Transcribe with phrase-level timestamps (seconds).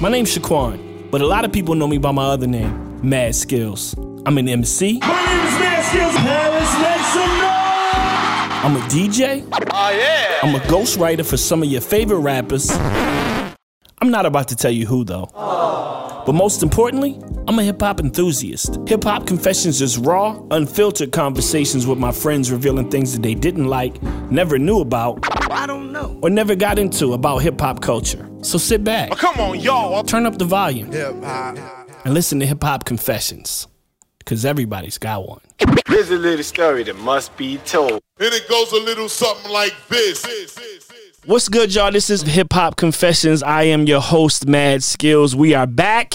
[0.00, 3.34] My name's Shaquan, but a lot of people know me by my other name, Mad
[3.34, 3.96] Skills.
[4.26, 5.00] I'm an MC.
[5.00, 6.14] My name is Mad Skills.
[6.14, 8.64] Paris, make some noise.
[8.64, 9.44] I'm a DJ.
[9.72, 10.38] Oh, yeah.
[10.44, 12.70] I'm a ghostwriter for some of your favorite rappers.
[12.70, 15.30] I'm not about to tell you who, though.
[15.34, 15.67] Oh.
[16.28, 17.18] But most importantly,
[17.48, 18.78] I'm a hip hop enthusiast.
[18.86, 23.68] Hip hop confessions is raw, unfiltered conversations with my friends revealing things that they didn't
[23.68, 25.20] like, never knew about,
[25.50, 26.18] I don't know.
[26.22, 28.28] or never got into about hip hop culture.
[28.42, 30.02] So sit back, Oh, come on, y'all.
[30.04, 31.56] turn up the volume, Hip hop.
[32.04, 33.66] and listen to hip hop confessions.
[34.18, 35.40] Because everybody's got one.
[35.86, 38.02] Here's a little story that must be told.
[38.20, 40.22] And it goes a little something like this.
[41.24, 41.90] What's good, y'all?
[41.90, 43.42] This is Hip Hop Confessions.
[43.42, 45.34] I am your host, Mad Skills.
[45.34, 46.14] We are back.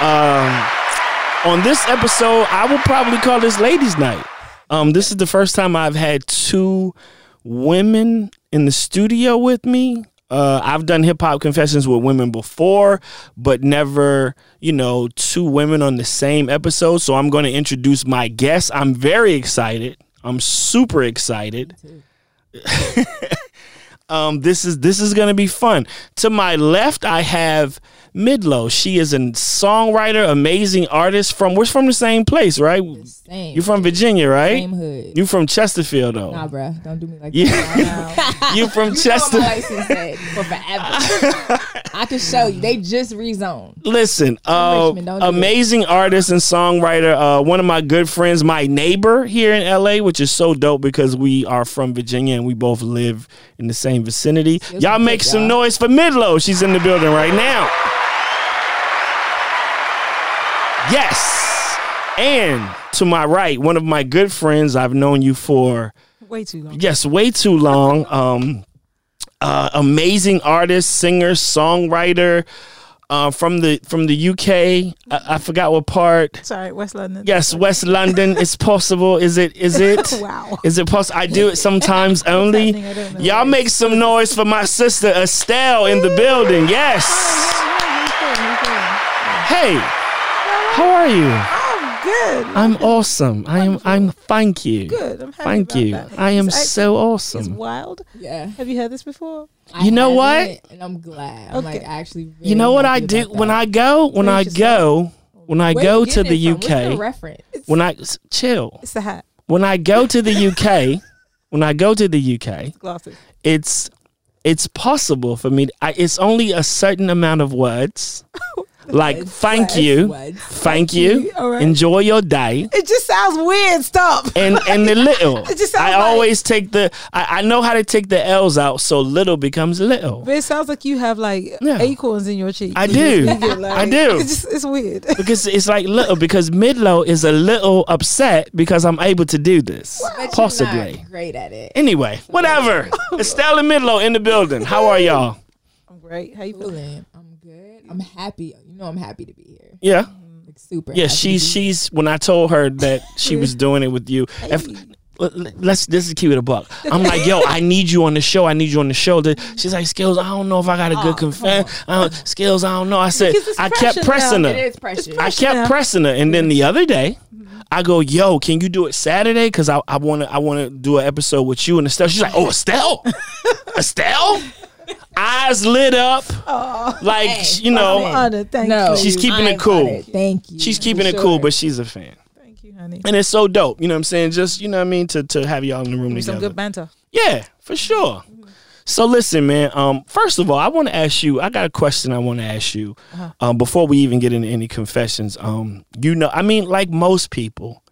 [0.00, 0.48] Um,
[1.44, 4.24] on this episode, I will probably call this Ladies' Night.
[4.70, 6.94] Um, this is the first time I've had two
[7.44, 10.04] women in the studio with me.
[10.30, 13.00] Uh, I've done hip hop confessions with women before,
[13.36, 16.98] but never, you know, two women on the same episode.
[16.98, 18.70] So I'm going to introduce my guest.
[18.74, 19.98] I'm very excited.
[20.24, 21.76] I'm super excited.
[24.08, 25.86] um, this is this is gonna be fun.
[26.16, 27.80] To my left, I have
[28.14, 28.70] Midlow.
[28.70, 32.82] She is a songwriter, amazing artist from we're from the same place, right?
[33.06, 33.54] Same.
[33.56, 34.58] You from Virginia, right?
[34.62, 35.16] Same hood.
[35.16, 36.30] You from Chesterfield though.
[36.32, 36.82] Nah, bruh.
[36.82, 37.46] Don't do me like Yeah.
[37.50, 38.52] that.
[38.56, 39.38] you from You know what Chester.
[39.38, 41.62] my license said for forever.
[41.94, 42.60] I can show you.
[42.60, 43.74] They just rezoned.
[43.84, 45.28] Listen, uh, Richmond, don't it.
[45.28, 47.14] amazing artist and songwriter.
[47.14, 50.80] Uh, one of my good friends, my neighbor here in LA, which is so dope
[50.80, 53.26] because we are from Virginia and we both live
[53.58, 54.60] in the same vicinity.
[54.78, 55.48] Y'all make some y'all.
[55.62, 56.42] noise for Midlow.
[56.42, 57.68] She's in the building right now.
[60.90, 61.76] Yes.
[62.18, 65.92] And to my right, one of my good friends, I've known you for
[66.28, 66.78] Way too long.
[66.80, 68.04] yes, way too long.
[68.10, 68.64] Um,
[69.40, 72.44] uh, amazing artist, singer, songwriter
[73.08, 74.48] uh, from the from the UK.
[75.10, 76.40] I, I forgot what part.
[76.42, 77.22] Sorry, West London.
[77.26, 78.36] Yes, West London.
[78.36, 79.16] It's possible.
[79.16, 79.56] Is it?
[79.56, 80.12] Is it?
[80.20, 80.58] Wow.
[80.64, 81.20] Is it possible?
[81.20, 82.72] I do it sometimes only.
[82.72, 82.84] happening?
[82.86, 83.20] I don't know.
[83.20, 86.68] Y'all make some noise for my sister Estelle in the building.
[86.68, 87.06] Yes.
[89.48, 89.80] Hey,
[90.78, 91.28] how are you?
[91.28, 92.46] I'm good.
[92.56, 93.44] I'm awesome.
[93.48, 93.80] I am.
[93.84, 94.10] I'm.
[94.10, 94.86] Thank you.
[94.88, 95.20] good.
[95.22, 95.90] I'm happy Thank about you.
[95.92, 96.18] that.
[96.18, 97.56] I am It's so actually- It's awesome.
[97.56, 98.02] wild.
[98.18, 98.46] Yeah.
[98.46, 99.48] Have you heard this before?
[99.74, 100.38] I You know what?
[100.38, 101.54] haven't, And I'm glad.
[101.54, 101.84] I'm like Okay.
[101.84, 102.32] actually.
[102.40, 105.12] You know what I do when I go when I go
[105.46, 107.42] when I go to the UK reference?
[107.66, 111.02] when I s- chill It's the hat, when I go to the UK
[111.50, 113.16] when I go to the UK glasses.
[113.42, 113.90] it's
[114.44, 115.68] it's possible for me.
[115.82, 118.24] I, it's only a certain amount of words,
[118.56, 120.40] oh, like Words, thank words, you, words.
[120.40, 121.62] thank you, All right.
[121.62, 123.82] enjoy your day, It just sounds weird.
[123.84, 124.26] Stop.
[124.36, 125.38] and and the little.
[125.50, 126.90] It just sounds I like- always take the.
[127.12, 130.22] I, I know how to take the L's out, so little becomes little.
[130.22, 131.80] But it sounds like you have like Yeah.
[131.80, 132.72] acorns in your cheek.
[132.76, 133.24] I do.
[133.26, 134.18] Get, like- I do.
[134.20, 135.06] It's just it's weird.
[135.16, 139.62] because it's like little because Midlow is a little upset because I'm able to do
[139.62, 140.02] this.
[140.02, 140.92] Bet you're Possibly.
[140.96, 141.72] not great at it.
[141.74, 142.88] Anyway, whatever.
[143.18, 144.62] Estelle and Midlow in the building.
[144.62, 145.36] How are y'all?
[145.88, 146.34] I'm great.
[146.36, 146.74] How you feeling?
[146.74, 147.06] Feeling.
[147.14, 147.82] I'm good.
[147.90, 148.54] I'm happy.
[148.78, 149.76] You know, I'm happy to be here.
[149.80, 150.06] Yeah.
[150.46, 150.92] Like super.
[150.92, 153.88] Yeah, happy she's to be she's when I told her that she was doing it
[153.88, 154.26] with you.
[154.44, 154.68] If,
[155.18, 156.70] let- let's this is keep it a buck.
[156.84, 158.46] I'm like, yo, I need you on the show.
[158.46, 159.20] I need you on the show.
[159.20, 161.84] The- She's like, Skills, I don't know if I got a good oh, confess.
[161.88, 163.00] I Skills, I don't know.
[163.00, 164.50] I said, I kept pressing now.
[164.50, 164.54] her.
[164.54, 165.14] It is pressure.
[165.18, 165.66] I kept now.
[165.66, 167.60] pressing her, and then the other day, mm-hmm.
[167.72, 169.48] I go, "Yo, can you do it Saturday?
[169.48, 172.06] Because I I want to I want to do an episode with you and Estelle."
[172.06, 173.04] She's like, "Oh, Estelle,
[173.76, 174.40] Estelle."
[175.20, 176.24] Eyes lit up,
[177.02, 178.96] like Hey, you know, love Thank no, you.
[178.96, 179.88] She's keeping it cool.
[179.88, 180.06] honored.
[180.06, 180.58] Thank you.
[180.60, 183.00] she's keeping For it cool, but she's a fan, Thank you, honey.
[183.04, 183.80] and it's so dope.
[183.80, 184.30] You know what I'm saying?
[184.30, 186.32] Just you know what I mean to to have y'all in the room together.
[186.32, 186.88] Some good banter.
[187.10, 188.22] Yeah, for sure.
[188.84, 189.70] So listen, man.
[189.74, 191.40] Um, first of all, I want to ask you.
[191.42, 192.10] I got a question.
[192.12, 192.94] I want to ask you.
[193.12, 193.32] Uh-huh.
[193.40, 195.36] Um, before we even get into any confessions.
[195.40, 197.82] Um, you know, I mean, like most people,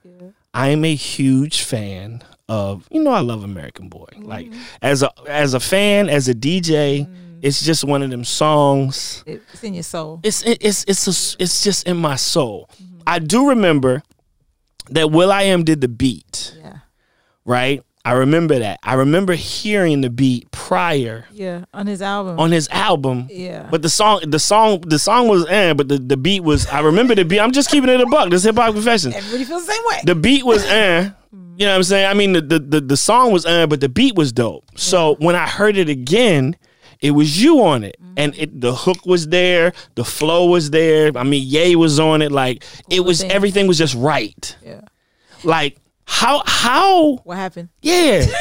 [0.54, 2.86] I am a huge fan of.
[2.90, 4.06] You know, I love American Boy.
[4.12, 4.24] Mm-hmm.
[4.24, 4.52] Like
[4.82, 7.08] as a as a fan, as a DJ,
[7.42, 9.22] it's just one of them songs.
[9.26, 10.20] It's in your soul.
[10.22, 12.68] It's it, it's it's a, it's just in my soul.
[12.82, 13.00] Mm-hmm.
[13.06, 14.02] I do remember
[14.90, 16.78] that will.i.am did the beat Yeah.
[17.44, 17.82] right?
[18.04, 18.78] I remember that.
[18.84, 21.64] I remember hearing the beat prior Yeah.
[21.74, 22.38] On his album.
[22.38, 23.26] on his album.
[23.28, 23.66] Yeah.
[23.68, 26.68] But the song, the song, the song was eh, but the, the beat was.
[26.68, 27.40] I remember the beat.
[27.40, 28.30] I'm just keeping it a buck.
[28.30, 29.12] This hip hop confession.
[29.12, 30.00] Everybody feels the same way.
[30.04, 31.10] The beat was eh.
[31.56, 32.06] You know what I'm saying?
[32.06, 34.64] I mean, the the the, song was eh, but the beat was dope.
[34.76, 36.56] So when I heard it again,
[37.00, 41.12] it was you on it, and it the hook was there, the flow was there.
[41.16, 42.30] I mean, Ye was on it.
[42.30, 44.56] Like it was everything was just right.
[44.62, 44.82] yeah.
[45.44, 47.70] Like how how What happened?
[47.82, 48.26] yeah.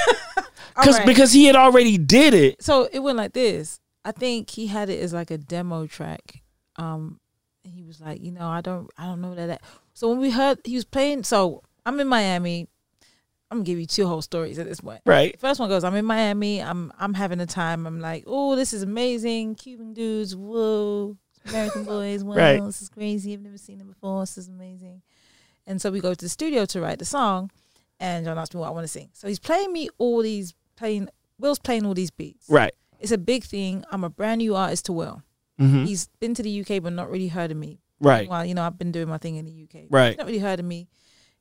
[0.76, 1.08] Cause right.
[1.08, 2.62] because he had already did it.
[2.62, 3.80] So it went like this.
[4.04, 6.44] I think he had it as like a demo track.
[6.76, 7.22] Um,
[7.64, 9.48] and he was like, you know, I don't, I don't know that.
[9.48, 9.62] that.
[9.94, 12.68] So when we heard he was playing, so I'm in Miami.
[13.56, 15.02] I'm gonna give you two whole stories at this point.
[15.06, 15.32] Right.
[15.34, 16.62] The first one goes, I'm in Miami.
[16.62, 17.86] I'm I'm having a time.
[17.88, 19.56] I'm like, oh, this is amazing.
[19.56, 21.18] Cuban dudes, whoa.
[21.48, 22.64] American boys, wow, Right.
[22.64, 23.34] this is crazy.
[23.34, 24.22] I've never seen them before.
[24.22, 25.02] This is amazing.
[25.68, 27.50] And so we go to the studio to write the song,
[28.00, 29.10] and John asked me what I want to sing.
[29.14, 31.10] So he's playing me all these playing.
[31.40, 32.50] Will's playing all these beats.
[32.50, 32.74] Right.
[33.00, 33.84] It's a big thing.
[33.92, 35.22] I'm a brand new artist to Will.
[35.60, 37.80] hmm He's been to the UK but not really heard of me.
[38.00, 38.28] Right.
[38.30, 39.86] Well, you know, I've been doing my thing in the UK.
[39.90, 40.10] Right.
[40.10, 40.88] He's not really heard of me.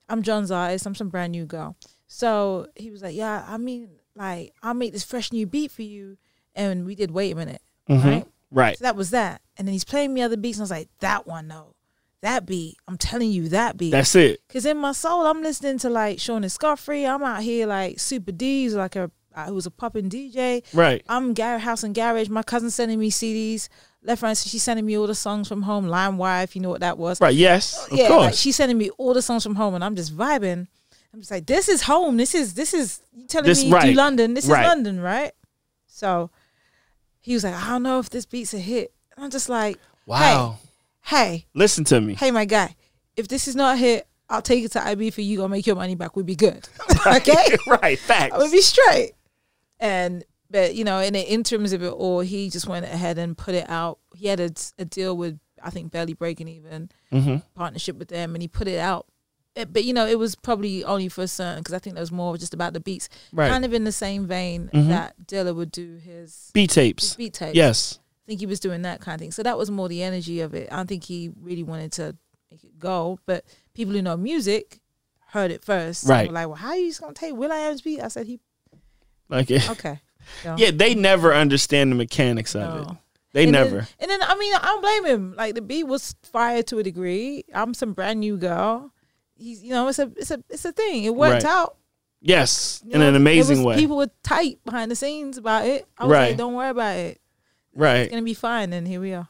[0.08, 0.84] I'm John's artist.
[0.86, 1.76] I'm some brand new girl.
[2.06, 5.82] So he was like, Yeah, I mean, like, I'll make this fresh new beat for
[5.82, 6.16] you.
[6.54, 7.62] And we did wait a minute.
[7.88, 8.04] Mhm.
[8.04, 8.26] Right?
[8.50, 8.78] Right.
[8.78, 9.40] So that was that.
[9.56, 11.74] And then he's playing me other beats, and I was like, That one, no.
[12.20, 12.76] That beat.
[12.88, 13.90] I'm telling you, that beat.
[13.90, 14.40] That's it.
[14.48, 17.06] Cause in my soul, I'm listening to like Sean and Scoffrey.
[17.06, 20.62] I'm out here like Super D's, like a uh, who was a popping DJ.
[20.72, 21.02] Right.
[21.08, 22.28] I'm Gar- House and Garage.
[22.28, 23.68] My cousin sending me CDs.
[24.02, 25.86] Left right, she's sending me all the songs from home.
[25.86, 27.20] LimeWire, if you know what that was.
[27.20, 27.34] Right.
[27.34, 27.86] Yes.
[27.90, 28.20] Of yeah, course.
[28.20, 30.68] like she's sending me all the songs from home, and I'm just vibing.
[31.14, 32.16] I'm just like, this is home.
[32.16, 33.92] This is this is you telling This- me do.
[33.92, 34.34] London.
[34.34, 34.62] This Right.
[34.64, 35.32] is London, right?
[35.86, 36.30] So
[37.20, 38.92] he was like, I don't know if this beat's a hit.
[39.14, 40.58] And I'm just like, wow.
[41.02, 42.14] hey, Listen to me.
[42.14, 42.74] hey, my guy,
[43.16, 45.36] if this is not a hit, I'll take it to IB for you.
[45.36, 46.16] Gonna make your money back.
[46.16, 46.68] We'll be good.
[47.06, 47.98] okay, right.
[47.98, 48.34] Facts.
[48.34, 49.12] I would be straight.
[49.78, 53.38] And but you know, in the interims of it all, he just went ahead and
[53.38, 54.00] put it out.
[54.16, 54.50] He had a,
[54.80, 57.42] a deal with I think Barely Breaking Even Mhm.
[57.54, 59.06] partnership with them, and he put it out.
[59.56, 62.02] It- but you know, it was probably only for a certain because I think there
[62.02, 63.48] was more just about the beats, Right.
[63.50, 64.88] kind of in the same vein Mhm.
[64.88, 67.14] that Dilla would do his, Beat his tapes.
[67.16, 67.54] beat tapes.
[67.56, 67.98] Yes.
[68.24, 69.32] I think he was doing that kind of thing.
[69.32, 70.68] So that was more the energy of it.
[70.72, 72.16] I don't think he really wanted to
[72.50, 74.80] make it go, but people who know music
[75.28, 76.08] heard it first.
[76.08, 76.32] Right.
[76.32, 78.00] Like, well, how are you just gonna take will.i.am's beat?
[78.00, 78.40] I said he
[79.28, 79.68] Like it.
[79.70, 80.00] okay.
[80.42, 80.70] So, Yeah.
[80.72, 82.96] They never understand the mechanics of it.
[83.34, 83.70] They And never.
[83.80, 85.34] Then, and then I mean, I don't blame him.
[85.36, 87.44] Like the beat was fire to a degree.
[87.52, 88.90] I'm some brand new girl.
[89.36, 91.04] He's you know it's a it's a it's a thing.
[91.04, 91.52] It worked Right.
[91.52, 91.76] out.
[92.20, 92.82] yes.
[92.86, 93.08] you In know?
[93.08, 93.76] an amazing was- way.
[93.76, 95.86] People were tight behind the scenes about it.
[95.98, 96.28] I was Right.
[96.28, 97.20] like, don't worry about it.
[97.74, 98.72] Right, it's gonna be fine.
[98.72, 99.28] And here we are.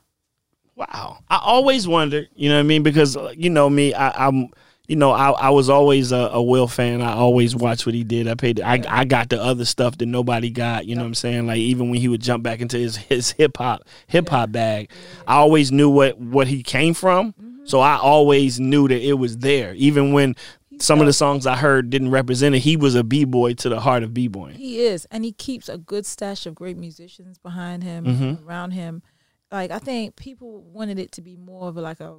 [0.76, 1.18] Wow.
[1.30, 2.82] I always wondered, you know what I mean?
[2.82, 4.48] Because, uh, you know, me, I, I'm,
[4.88, 7.00] you know, I, I was always a, a Will fan.
[7.00, 8.26] I always watched what he did.
[8.28, 11.14] I paid, I, I got the other stuff that nobody got, you know what I'm
[11.14, 11.46] saying?
[11.46, 14.90] Like, even when he would jump back into his, his hip hop, hip hop bag,
[15.28, 17.32] I always knew what, what he came from.
[17.32, 17.53] Mm-hmm.
[17.64, 19.74] So I always knew that it was there.
[19.74, 20.36] Even when
[20.80, 23.80] some of the songs I heard didn't represent it, he was a B-boy to the
[23.80, 24.56] heart of B-boying.
[24.56, 28.44] He is, and he keeps a good stash of great musicians behind him, Mhm.
[28.44, 29.02] around him.
[29.52, 32.16] Like I think people wanted it to be more of a, like a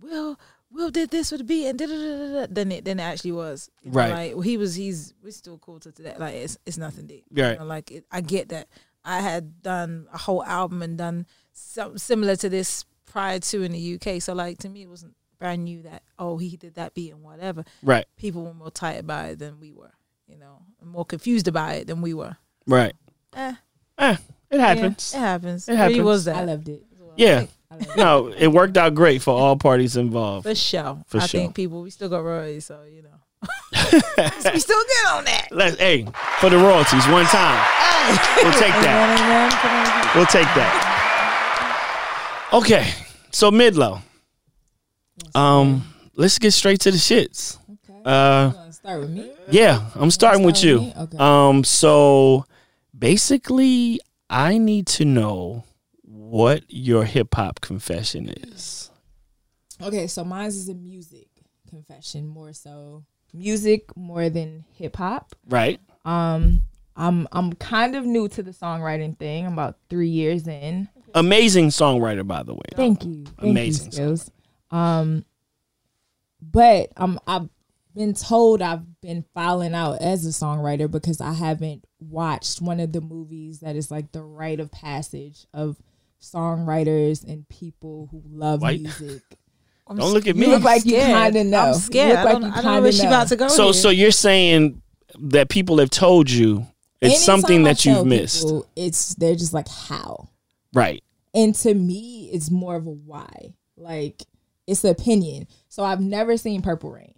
[0.00, 0.38] Will.
[0.70, 3.02] Will did this with the beat and da da da da than it than it
[3.02, 3.70] actually was.
[3.82, 4.10] You know, Right.
[4.10, 4.74] Like well, he was.
[4.74, 6.14] He's we're still cool to today.
[6.18, 7.24] Like it's it's nothing deep.
[7.30, 7.58] You Right.
[7.58, 8.68] know, like it, I get that.
[9.04, 13.72] I had done a whole album and done something similar to this prior to in
[13.72, 14.20] the UK.
[14.20, 17.22] So like to me, it wasn't brand new that oh he did that beat and
[17.22, 17.64] whatever.
[17.82, 18.06] Right.
[18.16, 19.92] People were more tired about it than we were.
[20.28, 22.36] You know, and more confused about it than we were.
[22.66, 22.94] Right.
[23.34, 23.54] Eh,
[23.98, 24.16] Eh,
[24.50, 25.12] it happens.
[25.14, 25.68] Yeah, it happens.
[25.68, 26.04] It It really happens.
[26.04, 26.36] was that.
[26.36, 26.82] I loved it.
[27.16, 27.46] Yeah.
[27.70, 27.78] I.
[27.96, 30.46] No, it worked out great for all parties involved.
[30.46, 31.02] For sure.
[31.06, 31.40] For I sure.
[31.40, 33.10] think people, we still got royalties, so, you know.
[34.52, 35.48] we still good on that.
[35.50, 36.06] Let's, hey,
[36.40, 37.58] for the royalties, one time.
[38.42, 38.94] We'll take that.
[39.18, 40.08] Amen, amen.
[40.10, 40.16] On.
[40.16, 40.92] We'll take that.
[42.52, 42.88] Okay,
[43.32, 43.98] so mid low.
[45.34, 45.84] Um,
[46.14, 47.58] let's get straight to the shits.
[47.88, 48.00] Okay.
[48.04, 49.32] Uh, You start with me?
[49.50, 50.78] yeah, I'm starting with start you.
[50.80, 51.02] with me?
[51.02, 51.16] Okay.
[51.18, 52.44] Um, so
[52.96, 54.00] basically,
[54.30, 55.64] I need to know
[56.02, 58.90] what your hip hop confession is.
[59.82, 61.28] Okay, so mine is a music
[61.68, 65.34] confession more so music more than hip hop.
[65.48, 65.80] Right?
[66.04, 66.62] Um,
[66.96, 69.46] I'm I'm kind of new to the songwriting thing.
[69.46, 70.88] I'm about three years in.
[71.16, 72.60] Amazing songwriter, by the way.
[72.76, 74.30] Thank you, Thank Amazing you, skills.
[74.70, 75.24] Um,
[76.40, 77.48] but um, I've
[77.94, 82.92] been told I've been filing out as a songwriter because I haven't watched one of
[82.92, 85.76] the movies that is like the rite of passage of
[86.20, 89.22] songwriters and people who love Why- music.
[89.88, 90.36] I'm Don't look at scared.
[90.36, 90.46] me.
[90.46, 91.32] You look like you Scared.
[91.34, 91.58] kinda know.
[91.60, 92.08] I'm You scared.
[92.10, 93.46] look I don't, you I don't know where she about to go.
[93.48, 93.72] So, here.
[93.72, 94.82] so you're saying
[95.20, 96.66] that people have told you
[97.00, 100.28] it's Anytime something I that tell you've missed, people, It's they're just like how.
[100.74, 101.04] right?
[101.36, 103.54] And to me, it's more of a why.
[103.76, 104.22] Like
[104.66, 105.46] it's an opinion.
[105.68, 107.12] So I've never seen Purple Rain.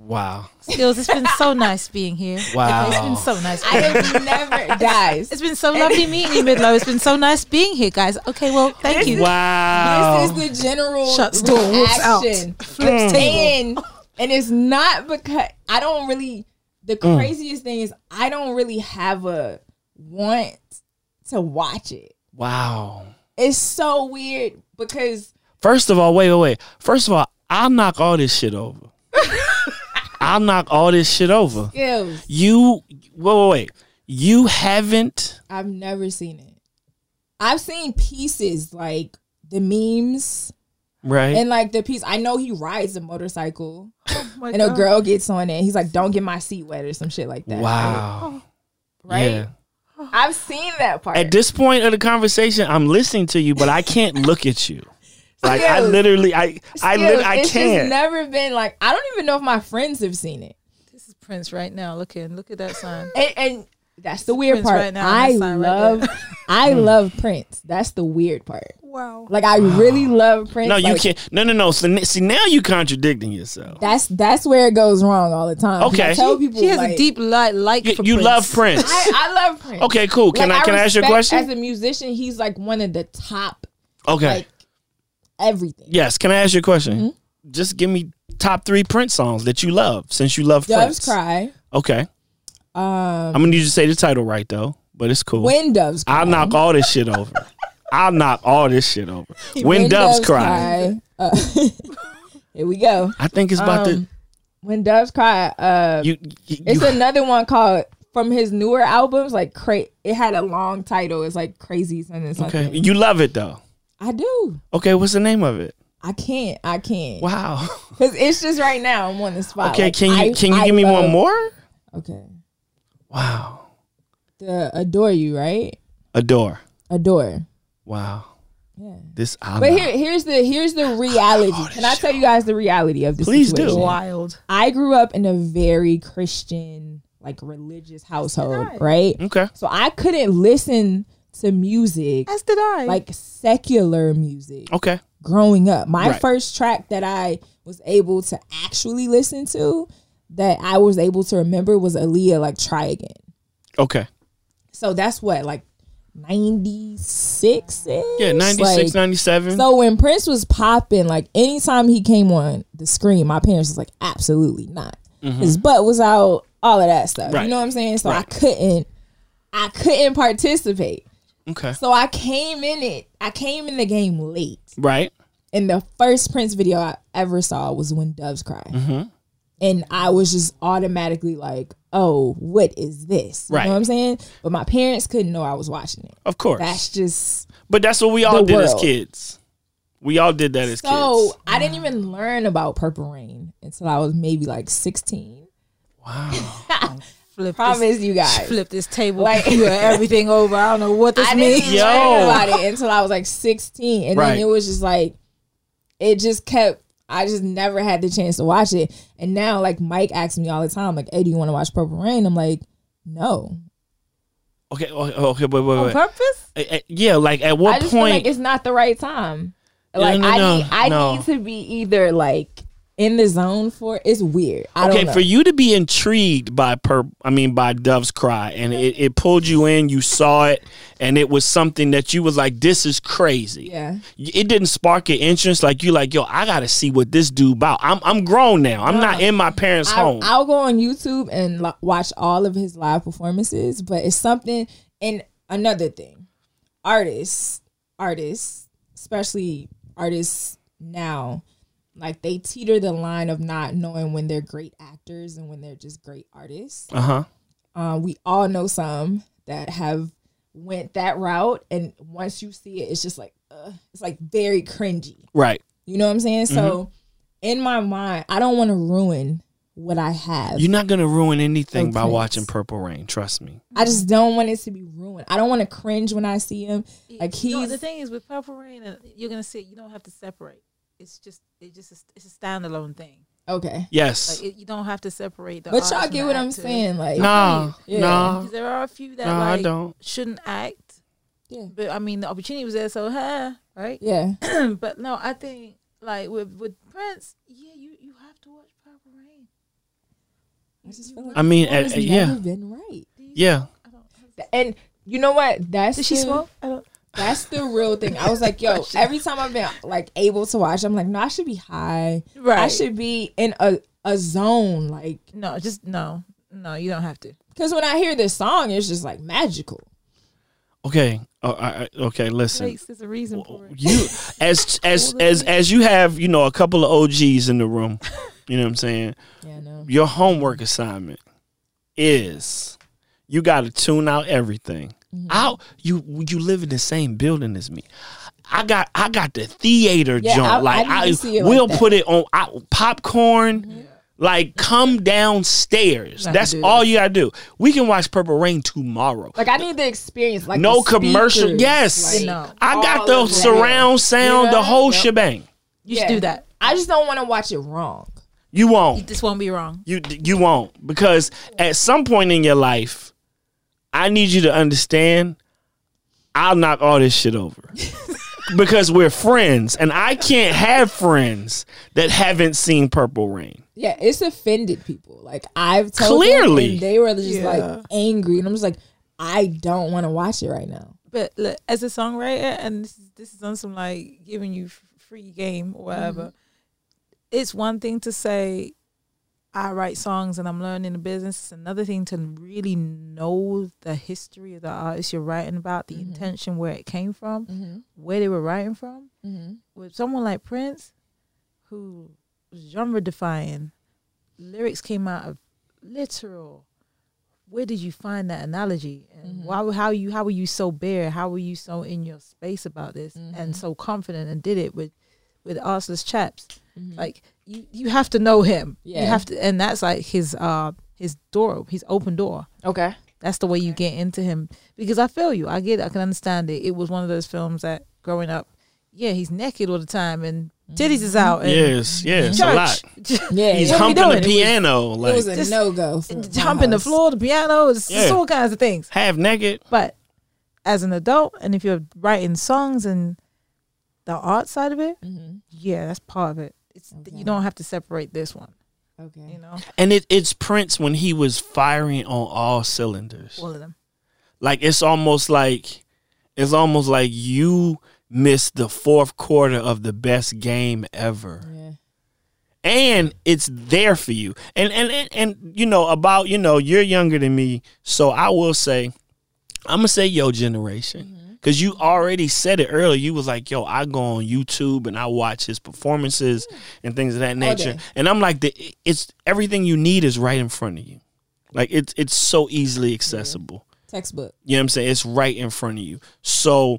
[0.00, 2.38] Wow, Skills, it's been so nice being here.
[2.54, 2.86] Wow.
[2.88, 3.64] It's been so nice.
[3.64, 4.02] I being here.
[4.04, 5.32] have never, guys.
[5.32, 6.76] It's been so lovely meeting you, Midlow.
[6.76, 8.16] It's been so nice being here, guys.
[8.28, 9.20] Okay, well, thank you.
[9.22, 10.20] wow.
[10.20, 12.22] This is the general Shuts door, whoops out.
[12.22, 12.54] reaction.
[12.54, 13.78] Flips And
[14.20, 16.46] and it's not because I don't really.
[16.84, 17.16] The Mm.
[17.16, 19.60] craziest thing is I don't really have a
[19.96, 20.54] want
[21.30, 22.14] to watch it.
[22.38, 23.04] Wow.
[23.36, 26.62] It's so weird because First of all, wait, wait, wait.
[26.78, 28.86] First of all, I'll knock all this shit over.
[30.20, 31.68] I'll knock all this shit over.
[31.68, 32.24] skills.
[32.28, 33.70] You wait, wait, wait.
[34.06, 36.54] You haven't I've never seen it.
[37.40, 39.16] I've seen pieces like
[39.48, 40.52] the memes
[41.02, 41.36] right?
[41.36, 42.04] and like the piece.
[42.06, 45.62] I know he rides a motorcycle Oh my and a girl gets on it.
[45.62, 47.60] He's like, "Don't get my seat wet" or some shit like that.
[47.60, 48.20] wow.
[48.22, 48.42] Oh,
[49.02, 49.30] right?
[49.30, 49.46] Yeah.
[50.12, 51.16] I've seen that part.
[51.16, 54.68] At this point of the conversation, I'm listening to you, but I can't look at
[54.68, 54.82] you.
[55.42, 57.80] Like I literally, I, I, Skills, lit- I it's can't.
[57.82, 60.56] Just never been like I don't even know if my friends have seen it.
[60.92, 61.94] This is Prince right now.
[61.94, 63.08] Look at look at that sign.
[63.14, 63.66] And, and
[64.02, 64.80] that's the weird Prince part.
[64.80, 66.08] right now, I that sign right love.
[66.48, 66.78] I Hmm.
[66.80, 67.60] love Prince.
[67.64, 68.72] That's the weird part.
[68.80, 69.26] Wow.
[69.28, 70.68] Like I really love Prince.
[70.70, 71.28] no, you Like, can't.
[71.32, 71.70] No, no, no.
[71.72, 73.80] So, see, now you contradicting yourself.
[73.80, 75.82] That's that's where it goes wrong all the time.
[75.84, 76.10] Okay.
[76.10, 78.24] I tell people She has like, a deep light like You, for you Prince.
[78.24, 78.84] love Prince.
[78.86, 79.82] I, I love Prince.
[79.82, 80.32] okay, cool.
[80.32, 81.38] Can Like, I can I ask you a question?
[81.38, 83.66] As a musician, he's like one of the top,
[84.08, 84.26] okay.
[84.38, 84.48] like
[85.38, 85.86] everything.
[85.90, 86.18] yes.
[86.18, 86.94] Can I ask you a question?
[86.98, 87.50] Mm-hmm.
[87.50, 91.04] Just give me top three Prince songs that you love since you love Doves Prince.
[91.04, 91.52] cry.
[91.72, 92.06] Okay.
[92.78, 95.42] Um, I'm gonna need you to say the title right though, but it's cool.
[95.42, 96.20] when doves cry.
[96.20, 97.32] I'll knock all this shit over.
[97.92, 99.26] I'll knock all this shit over.
[99.62, 101.00] When, doves, cry.
[101.18, 101.34] Uh,
[102.54, 103.10] here we go.
[103.18, 104.06] I think it's about Um,
[104.60, 105.46] when doves cry.
[105.58, 106.18] Uh, you.
[106.46, 109.32] you, It's you- another one called from his newer albums.
[109.32, 111.22] Like cra- it had a long title.
[111.22, 112.34] It's like crazy something.
[112.34, 112.66] something.
[112.68, 112.76] okay.
[112.76, 113.60] You love it though.
[114.00, 114.60] I do.
[114.74, 114.94] Okay.
[114.94, 115.74] What's the name of it?
[116.02, 116.58] I can't.
[116.62, 117.22] I can't.
[117.22, 117.66] Wow.
[117.90, 119.08] Because it's just right now.
[119.10, 119.72] I'm on the spot.
[119.72, 119.84] Okay.
[119.84, 121.36] Like, Can you I- can you I give me one more?
[121.94, 122.22] Okay.
[123.10, 123.66] Wow.
[124.38, 125.76] The adore you, right?
[126.14, 126.60] Adore.
[126.90, 127.46] Adore.
[127.84, 128.24] Wow.
[128.76, 128.96] Yeah.
[129.14, 129.36] This.
[129.42, 131.52] I'll But here, here's the here's the reality.
[131.52, 133.26] all this Can I tell you guys the reality of this?
[133.26, 133.62] Please do.
[133.62, 133.80] situation?
[133.80, 134.40] Wild.
[134.48, 139.16] I grew up in a very Christian, like religious household, right?
[139.20, 139.48] Okay.
[139.54, 141.06] So I couldn't listen
[141.40, 142.84] to music As did I.
[142.86, 144.98] like secular music Okay.
[145.22, 145.88] growing up.
[145.88, 146.20] My Right.
[146.20, 149.88] first track that I was able to actually listen to
[150.30, 153.16] that I was able to remember was Aaliyah like try again.
[153.78, 154.06] Okay.
[154.72, 155.62] So that's what like
[156.14, 157.86] 96
[158.18, 158.32] Yeah.
[158.32, 159.56] 96, 97.
[159.56, 163.78] So when Prince was popping, like anytime he came on the screen, my parents was
[163.78, 164.96] like, absolutely not.
[165.20, 167.26] His butt was out, all of that stuff.
[167.26, 167.34] Mm-hmm.
[167.34, 167.42] Right.
[167.44, 167.98] You know what I'm saying?
[167.98, 168.86] So I couldn't,
[169.52, 171.06] I couldn't participate.
[171.50, 171.72] okay.
[171.72, 173.08] So I came in it.
[173.20, 174.60] I came in the game late.
[174.76, 175.12] Right.
[175.52, 178.62] And the first Prince video I ever saw was when Doves Cry.
[178.68, 179.02] Mm-hmm.
[179.60, 183.48] And I was just automatically like, oh, what is this?
[183.50, 183.64] You Right.
[183.64, 184.18] know what I'm saying?
[184.42, 186.14] But my parents couldn't know I was watching it.
[186.24, 186.60] Of course.
[186.60, 189.38] That's just but that's what we all the did as kids.
[190.00, 190.88] We all did that as so.
[190.88, 191.34] kids.
[191.34, 195.48] So I didn't even learn about Purple Rain until I was maybe like 16.
[196.06, 196.96] Wow.
[197.34, 198.46] flip Promise this, you guys.
[198.46, 200.54] flip this table, Like- everything over.
[200.54, 201.62] I don't know what this I means.
[201.62, 201.84] didn't Yo.
[201.84, 204.10] learn about it until I was like 16.
[204.10, 204.30] And Right.
[204.30, 205.14] then it was just like,
[205.98, 208.92] it just kept, I just never had the chance to watch it.
[209.18, 211.52] And now, like, Mike asks me all the time, like, hey, do you want to
[211.52, 212.26] watch Purple Rain?
[212.26, 212.60] I'm like,
[213.06, 213.58] no.
[214.70, 214.90] Okay.
[214.90, 215.14] Okay.
[215.16, 215.46] Okay.
[215.46, 215.60] Wait.
[215.62, 215.78] Wait.
[215.78, 216.50] On purpose?
[216.56, 217.16] Eh, eh, Yeah.
[217.16, 218.14] Like at I what just feel point?
[218.14, 219.54] like it's not the right time.
[219.94, 221.16] Like, no, I, no, need, I no.
[221.16, 222.50] need to be either, like,
[222.98, 224.00] in the zone for.
[224.04, 224.66] It's weird.
[224.76, 225.12] I okay, don't know.
[225.14, 229.16] for you to be intrigued by per, I mean by Dove's Cry, and it, it
[229.16, 229.88] pulled you in.
[229.88, 230.64] You saw it,
[231.00, 233.98] and it was something that you was like, "This is crazy." Yeah.
[234.18, 235.62] It didn't spark your interest.
[235.62, 237.78] Like you, like, yo, I gotta see what this dude about.
[237.80, 238.84] I'm I'm grown now.
[238.84, 240.20] I'm not in my parents' I, home.
[240.22, 244.66] I'll go on YouTube and lo- watch all of his live performances, but it's something.
[245.00, 246.26] And another thing,
[246.84, 247.62] artists,
[247.96, 251.44] artists, especially artists now,
[251.98, 255.74] like they teeter the line of not knowing when they're great actors and when they're
[255.74, 256.88] just great artists.
[256.92, 257.24] Uh huh.
[257.74, 260.10] Uh, we all know some that have
[260.54, 264.62] went that route, and once you see it, it's just like uh, it's like very
[264.62, 265.24] cringy.
[265.34, 265.62] Right.
[265.86, 266.46] You know what I'm saying?
[266.46, 266.54] Mm-hmm.
[266.54, 266.90] So
[267.42, 269.42] in my mind, I don't want to ruin
[269.78, 270.58] what I have.
[270.58, 273.06] You're not gonna ruin anything by watching Purple Rain.
[273.06, 273.60] Trust me.
[273.76, 275.26] I just don't want it to be ruined.
[275.28, 276.84] I don't want to cringe when I see him.
[277.08, 279.90] Like You know, he's the thing is with Purple Rain, you're gonna see, you don't
[279.90, 280.62] have to separate.
[280.98, 283.18] It's just, it just, it's a standalone thing.
[283.48, 283.86] okay.
[283.90, 284.40] Yes.
[284.42, 285.64] Like it, you don't have to separate.
[285.64, 286.98] The But y'all get what I'm saying?
[286.98, 287.74] Like No.
[287.86, 288.00] Yeah.
[288.00, 288.38] Nah.
[288.40, 289.96] Because there are a few that No, I don't.
[290.00, 291.00] shouldn't act.
[291.48, 291.66] Yeah.
[291.74, 293.98] But I mean, the opportunity was there, so huh, right?
[294.02, 294.34] Yeah.
[294.78, 299.12] but no, I think like with with Prince, yeah, you you have to watch Purple
[299.16, 299.48] Rain.
[300.86, 302.34] I just feel like I mean, it's uh, never yeah.
[302.34, 303.06] been right.
[303.16, 303.66] Yeah.
[304.52, 304.74] And
[305.04, 305.70] you know what?
[305.72, 306.50] That's Did she the- smoke?
[306.62, 306.86] I don't.
[307.14, 308.16] That's the real thing.
[308.18, 311.20] I was like, yo, every time I've been like able to watch, I'm like, no,
[311.20, 312.22] I should be high.
[312.36, 312.58] Right.
[312.58, 314.88] I should be in a, a zone.
[314.88, 316.22] Like, No, just no,
[316.52, 316.74] no.
[316.74, 317.32] You don't have to.
[317.48, 319.80] because when I hear this song, it's just like magical.
[320.84, 321.20] Okay.
[321.42, 322.30] Oh, I, I- okay.
[322.30, 322.66] Listen.
[322.66, 323.72] Lakes, there's a reason for it.
[323.76, 324.06] you
[324.40, 327.98] as as as as you have you know a couple of OGs in the room.
[328.48, 329.14] You know what I'm saying?
[329.44, 329.84] Yeah, no.
[329.88, 331.20] Your homework assignment
[331.96, 332.78] is
[333.26, 334.94] you got to tune out everything.
[335.14, 335.26] Mm-hmm.
[335.30, 337.82] Out you you live in the same building as me.
[338.50, 340.48] I got I got the theater Yeah, joint.
[340.50, 343.86] I- like I need to see it we'll like put it on I, popcorn.
[344.20, 346.24] Like come downstairs.
[346.26, 347.30] Not That's all you gotta do.
[347.58, 349.30] We can watch Purple Rain tomorrow.
[349.36, 350.46] Like I need the experience.
[350.48, 351.52] Like no the commercial.
[351.52, 352.50] Yes, like, No.
[352.60, 353.34] I got the of that.
[353.34, 355.02] surround sound, the whole Yep.
[355.02, 355.48] shebang.
[355.84, 356.00] You yeah.
[356.06, 356.46] should do that.
[356.60, 358.10] I just don't want to watch it wrong.
[358.50, 359.06] You won't.
[359.06, 359.82] This won't be wrong.
[359.86, 363.12] You you won't because at some point in your life,
[363.92, 365.36] I need you to understand.
[366.34, 367.62] I'll knock all this shit over
[368.56, 373.62] because we're friends, and I can't have friends that haven't seen Purple Rain.
[373.74, 375.18] Yeah, it's offended people.
[375.22, 376.66] Like I've told Clearly.
[376.66, 377.48] them and they were just Yeah.
[377.48, 378.76] like angry, and I'm just like,
[379.18, 380.94] I don't want to watch it right now.
[381.10, 384.68] But look, as a songwriter, and this is this is on some like giving you
[384.98, 386.20] free game or whatever.
[386.24, 386.36] Mm-hmm.
[387.30, 388.72] It's one thing to say,
[389.54, 391.38] I write songs and I'm learning the business.
[391.38, 395.94] It's another thing to really know the history of the artist you're writing about, the
[395.94, 396.12] Mm-hmm.
[396.12, 397.76] intention, where it came from, mm-hmm.
[397.96, 399.10] where they were writing from.
[399.24, 399.54] Mm-hmm.
[399.74, 400.92] With someone like Prince,
[401.70, 402.10] who
[402.52, 403.72] was genre defying,
[404.38, 405.38] lyrics came out of
[405.82, 406.66] literal
[407.50, 409.08] where did you find that analogy?
[409.14, 409.46] And mm-hmm.
[409.46, 411.10] why how you how were you so bare?
[411.10, 414.74] How were you so in your space about this and so confident and did it
[414.74, 414.92] with
[415.44, 416.60] with arseless chaps?
[416.96, 419.00] Like you you have to know him Yeah.
[419.02, 422.94] you have to and that's like his uh his door his open door Okay.
[423.20, 425.88] that's the way you get into him because i feel you i get it i
[425.88, 428.46] can understand it it was one of those films that growing up
[428.92, 432.82] yeah he's naked all the time and titties is out and Yes, yes, a lot.
[433.30, 434.12] Yeah, He's what are humping the doing?
[434.12, 436.02] It was- piano It like was a Just- no go.
[436.36, 438.10] humping the floor the piano it's Yeah.
[438.12, 439.62] all kinds of things half naked.
[439.70, 439.94] But
[440.66, 443.16] as an adult, and if you're writing songs and
[444.04, 444.98] the art side of it,
[445.48, 446.54] yeah, that's part of it.
[446.78, 448.52] It's you don't have to separate this one,
[449.00, 449.32] Okay.
[449.32, 453.38] you know, And it, it's Prince when he was firing on all cylinders.
[453.42, 453.74] all of them.
[454.40, 455.84] Like it's almost like
[456.36, 461.40] it's almost like you missed the fourth quarter of the best game ever.
[461.52, 461.72] Yeah.
[462.64, 464.34] And it's there for you.
[464.54, 468.28] And and, and and you know, about, you know, you're younger than me, so I
[468.28, 468.92] will say,
[469.66, 471.17] I'm gonna say your generation.
[471.40, 472.98] Cause you already said it earlier.
[472.98, 476.56] You was like, "Yo, I go on YouTube and I watch his performances hmm.
[476.82, 477.78] and things of that nature." day.
[477.94, 478.52] And I'm like, the,
[478.84, 481.00] "It's everything you need is right in front of you.
[481.52, 484.34] Like it's it's so easily accessible." Textbook.
[484.44, 484.90] You know what I'm saying?
[484.90, 485.98] It's right in front of you.
[486.22, 486.78] So,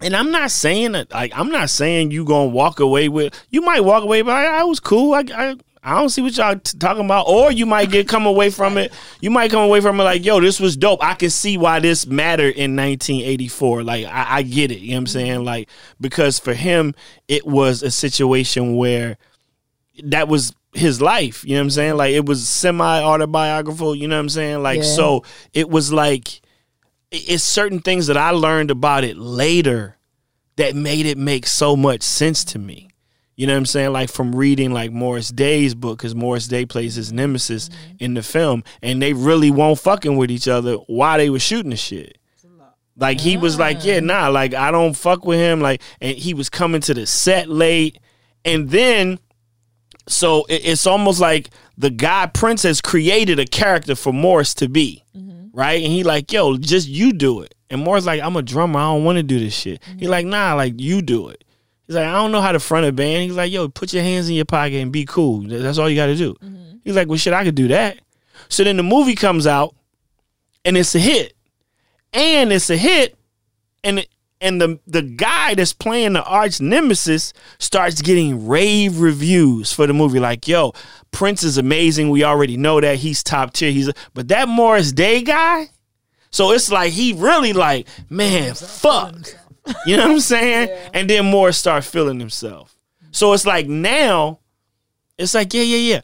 [0.00, 3.34] and I'm not saying that, like, I'm not saying you gonna walk away with.
[3.50, 5.14] You might walk away, but I, I was cool.
[5.14, 7.26] I, I, I don't see what y'all t- talking about.
[7.28, 8.92] Or you might get come away from it.
[9.20, 11.04] You might come away from it like, yo, this was dope.
[11.04, 13.84] I can see why this mattered in 1984.
[13.84, 14.78] Like, I, I get it.
[14.78, 15.44] You know what I'm saying?
[15.44, 15.68] Like,
[16.00, 16.94] because for him,
[17.28, 19.18] it was a situation where
[20.04, 21.44] that was his life.
[21.44, 21.96] You know what I'm saying?
[21.96, 23.94] Like it was semi autobiographical.
[23.94, 24.62] You know what I'm saying?
[24.62, 24.84] Like Yeah.
[24.84, 26.40] so, it was like
[27.10, 29.96] it's certain things that I learned about it later
[30.56, 32.88] that made it make so much sense to me.
[33.36, 33.92] You know what I'm saying?
[33.92, 37.68] Like from reading like Morris Day's book, because Morris Day plays his nemesis
[37.98, 41.70] in the film, and they really won't fucking with each other while they were shooting
[41.70, 42.18] the shit.
[42.96, 45.60] Like he was like, yeah, nah, like I don't fuck with him.
[45.60, 47.98] Like, and he was coming to the set late,
[48.44, 49.18] and then
[50.06, 54.68] so it- it's almost like the guy Prince has created a character for Morris to
[54.68, 55.02] be,
[55.52, 55.82] right?
[55.82, 57.54] And he like, yo, just you do it.
[57.70, 58.78] And Morris like, I'm a drummer.
[58.78, 59.82] I don't want to do this shit.
[59.98, 61.42] He like, nah, like you do it.
[61.86, 63.24] He's like, I don't know how to front a band.
[63.24, 65.42] He's like, yo, put your hands in your pocket and be cool.
[65.42, 66.34] That's all you got to do.
[66.34, 66.78] Mm-hmm.
[66.82, 67.98] He's like, well, shit, I could do that.
[68.48, 69.74] So then the movie comes out,
[70.64, 71.34] and it's a hit,
[72.12, 73.16] and it's a hit,
[73.82, 74.08] and it,
[74.40, 79.94] and the the guy that's playing the arch nemesis starts getting rave reviews for the
[79.94, 80.20] movie.
[80.20, 80.74] Like, yo,
[81.10, 82.10] Prince is amazing.
[82.10, 83.70] We already know that he's top tier.
[83.72, 85.68] He's but that Morris Day guy.
[86.30, 89.14] So it's like he really like, man, fuck.
[89.86, 90.68] You know what I'm saying?
[90.92, 92.76] And then Morris start feeling himself.
[93.12, 94.40] So it's like now,
[95.18, 96.00] it's like, yeah, yeah, yeah.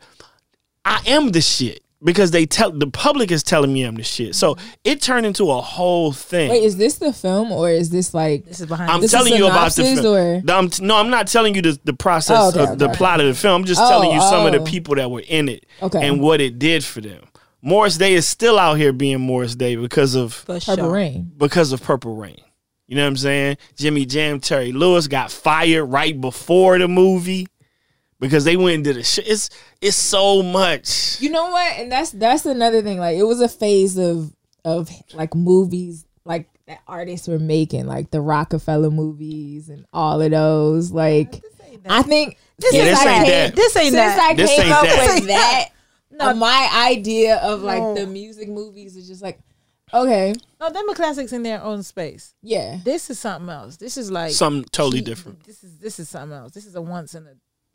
[0.85, 1.83] I am the shit.
[2.03, 4.35] Because they tell the public is telling me I'm the shit.
[4.35, 4.69] So mm-hmm.
[4.85, 6.49] it turned into a whole thing.
[6.49, 8.47] Wait, is this the film or is this like?
[8.47, 8.91] This is behind.
[8.91, 10.07] I'm This is telling you about the film.
[10.07, 12.79] or- No, I'm t- no, I'm not telling you the, the process Oh, okay, of
[12.79, 12.97] the okay.
[12.97, 13.61] plot of the film.
[13.61, 14.65] I'm just Oh, telling you some of the oh.
[14.65, 16.09] people that were in it Okay.
[16.09, 17.23] and what it did for them.
[17.61, 20.89] Morris Day is still out here being Morris Day because of Purple.
[20.89, 21.31] Rain.
[21.37, 22.41] because of Purple Rain.
[22.91, 23.57] You know what I'm saying?
[23.77, 27.47] Jimmy Jam, Terry Lewis got fired right before the movie
[28.19, 29.29] because they went and did a shit.
[29.29, 29.49] It's
[29.81, 31.21] it's so much.
[31.21, 31.73] You know what?
[31.79, 32.99] And that's that's another thing.
[32.99, 38.11] Like it was a phase of of like movies like that artists were making, like
[38.11, 40.91] the Roc-A-Fella movies and all of those.
[40.91, 41.43] Like,
[41.89, 43.57] I think This Yeah, since this I ain't came- that.
[43.57, 44.31] This ain't since that.
[44.31, 45.15] I This came ain't up that.
[45.15, 45.69] with that,
[46.11, 46.35] No.
[46.35, 47.95] my idea of like No.
[47.95, 49.39] the music movies is just like,
[49.95, 52.35] okay, no, them are classics in their own space.
[52.43, 53.77] yeah, This is something else.
[53.77, 55.45] This is like Something totally he- different.
[55.45, 56.53] This is this is something else.
[56.53, 57.33] This is a once in a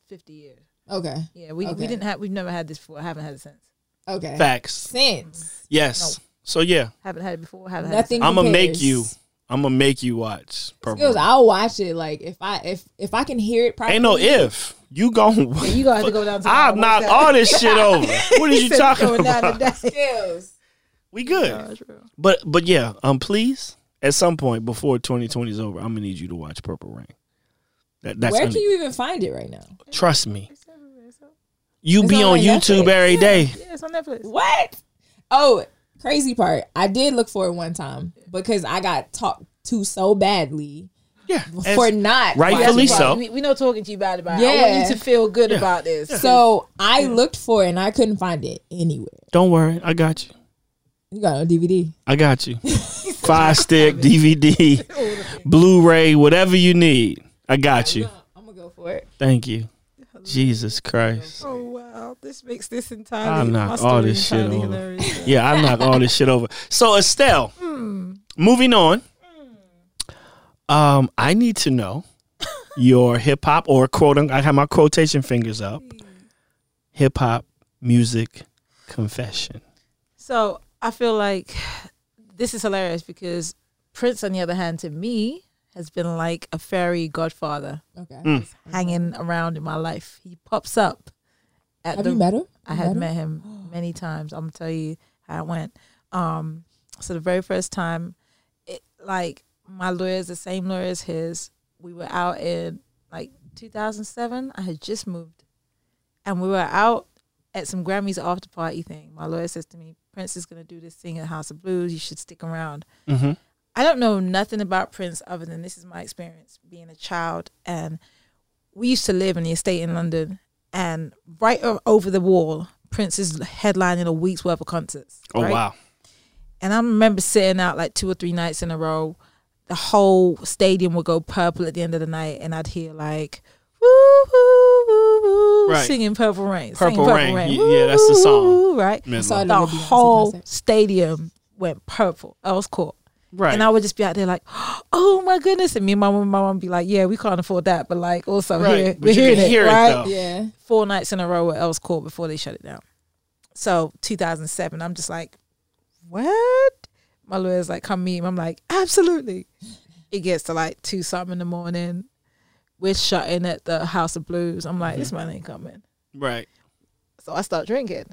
[0.07, 0.59] fifty years.
[0.89, 1.75] okay, Yeah, we, Okay.
[1.75, 3.01] we didn't have we've never had this before.
[3.01, 3.61] haven't had it since.
[4.07, 4.37] okay.
[4.37, 4.73] Facts.
[4.73, 6.19] Since Yes.
[6.43, 7.69] So yeah, Haven't had it before.
[7.69, 8.21] Haven't had nothing.
[8.21, 9.03] I'm gonna make you.
[9.49, 10.97] I'm gonna make you watch Purple.
[10.97, 11.95] Skills, I'll watch it.
[11.95, 13.95] Like if I if if I can hear it properly.
[13.95, 14.73] Ain't no if.
[14.91, 15.75] You gon' it.
[15.75, 16.49] You gonna have to go down to.
[16.51, 18.05] I'll knock all this shit over.
[18.39, 19.75] What are you talking Going down about?
[19.75, 19.89] today.
[19.89, 20.51] Skills.
[21.15, 21.79] We good.
[22.17, 26.19] But but yeah, um, please at some point before 2020 is over, I'm gonna need
[26.19, 27.07] you to watch Purple Rain.
[28.03, 29.65] That, that's Where gonna, can you even find it right now?
[29.91, 30.51] trust me.
[31.81, 32.87] You It's be on on YouTube Netflix.
[32.89, 33.41] every day.
[33.43, 34.25] Yeah, it's on Netflix.
[34.25, 34.75] What?
[35.31, 35.65] Oh,
[36.01, 36.65] crazy part.
[36.75, 40.89] I did look for it one time because I got talked to so badly
[41.27, 41.43] Yeah,
[41.75, 42.35] for not.
[42.37, 43.15] rightfully so.
[43.15, 44.45] We, we know talking to you bad about it.
[44.45, 44.89] I want Yeah.
[44.89, 46.09] you to feel good about this.
[46.21, 49.07] So I looked for it and I couldn't find it anywhere.
[49.31, 50.33] Don't worry, I got you.
[51.11, 51.91] You got a DVD.
[52.07, 52.57] I got you.
[53.25, 54.83] Fire stick, DVD,
[55.45, 57.23] Blu-ray, whatever you need.
[57.49, 58.07] I got you.
[58.35, 59.07] I'm gonna go for it.
[59.17, 59.69] Thank you.
[60.23, 61.43] Jesus Christ.
[61.45, 64.61] Oh wow, this makes this I'll knock all this shit over.
[64.61, 65.15] hilarious.
[65.27, 66.47] Yeah, I knock all this shit over.
[66.69, 67.53] So Estelle,
[68.37, 69.01] moving on.
[70.67, 72.03] Um, I need to know
[72.77, 75.83] your hip hop or quote I have my quotation fingers up.
[76.91, 77.45] Hip hop
[77.81, 78.41] music
[78.87, 79.61] confession.
[80.15, 81.55] So I feel like
[82.37, 83.55] this is hilarious because
[83.93, 85.43] Prince, on the other hand, to me,
[85.73, 88.21] has been like a fairy godfather Okay.
[88.23, 88.47] Mm.
[88.71, 90.19] hanging around in my life.
[90.23, 91.09] He pops up
[91.83, 92.11] at Have the.
[92.11, 92.43] you met him?
[92.65, 92.99] I You had him?
[92.99, 94.31] met him many times.
[94.33, 94.95] I'm gonna tell you
[95.27, 95.77] how it went.
[96.11, 96.63] Um,
[96.99, 98.15] so the very first time,
[98.67, 101.49] it like my lawyer is the same lawyer as his.
[101.79, 102.79] We were out in
[103.11, 104.51] like 2007.
[104.55, 105.43] I had just moved,
[106.25, 107.07] and we were out
[107.53, 109.13] at some Grammys after party thing.
[109.15, 111.91] My lawyer says to me, "Prince is gonna do this thing at House of Blues.
[111.91, 113.33] You should stick around." Mm-hmm.
[113.75, 117.51] I don't know nothing about Prince other than this is my experience being a child.
[117.65, 117.99] And
[118.73, 120.39] we used to live in the estate in London,
[120.71, 125.21] and right over the wall, Prince is headlining a week's worth of concerts.
[125.35, 125.51] Oh right?
[125.51, 125.73] wow.
[126.61, 129.17] And I remember sitting out like two or three nights in a row.
[129.67, 132.93] The whole stadium would go purple at the end of the night, and I'd hear
[132.93, 133.41] like.
[133.81, 135.34] Woo, woo, woo, woo,
[135.75, 135.87] Right.
[135.87, 136.75] singing Purple Rain.
[136.75, 137.33] singing Purple Rain.
[137.35, 137.57] Rain.
[137.59, 138.75] Y- yeah, that's the song.
[138.77, 139.03] Right.
[139.23, 139.47] saw Midler.
[139.47, 142.35] The whole stadium went purple.
[142.43, 142.95] I was caught.
[143.31, 143.53] Right.
[143.53, 144.43] And I would just be out there like,
[144.93, 145.75] oh my goodness.
[145.75, 147.87] And me and my mom, my mom would be like, yeah, we can't afford that.
[147.89, 148.77] But like also Right.
[148.77, 149.91] here, But we're you hearing it, hear it, right?
[149.93, 150.05] though.
[150.09, 150.45] Yeah.
[150.65, 152.79] Four nights in a row at Earls Court before they shut it down.
[153.53, 155.37] So 2007, I'm just like,
[156.09, 156.73] what?
[157.25, 158.25] My lawyer's like, come meet him.
[158.25, 159.47] I'm like, absolutely.
[160.11, 162.05] It gets to like two something in the morning.
[162.79, 164.65] We're shutting at the House of Blues.
[164.65, 165.81] I'm like, this man ain't coming.
[166.13, 166.47] right.
[167.21, 168.05] So I start drinking.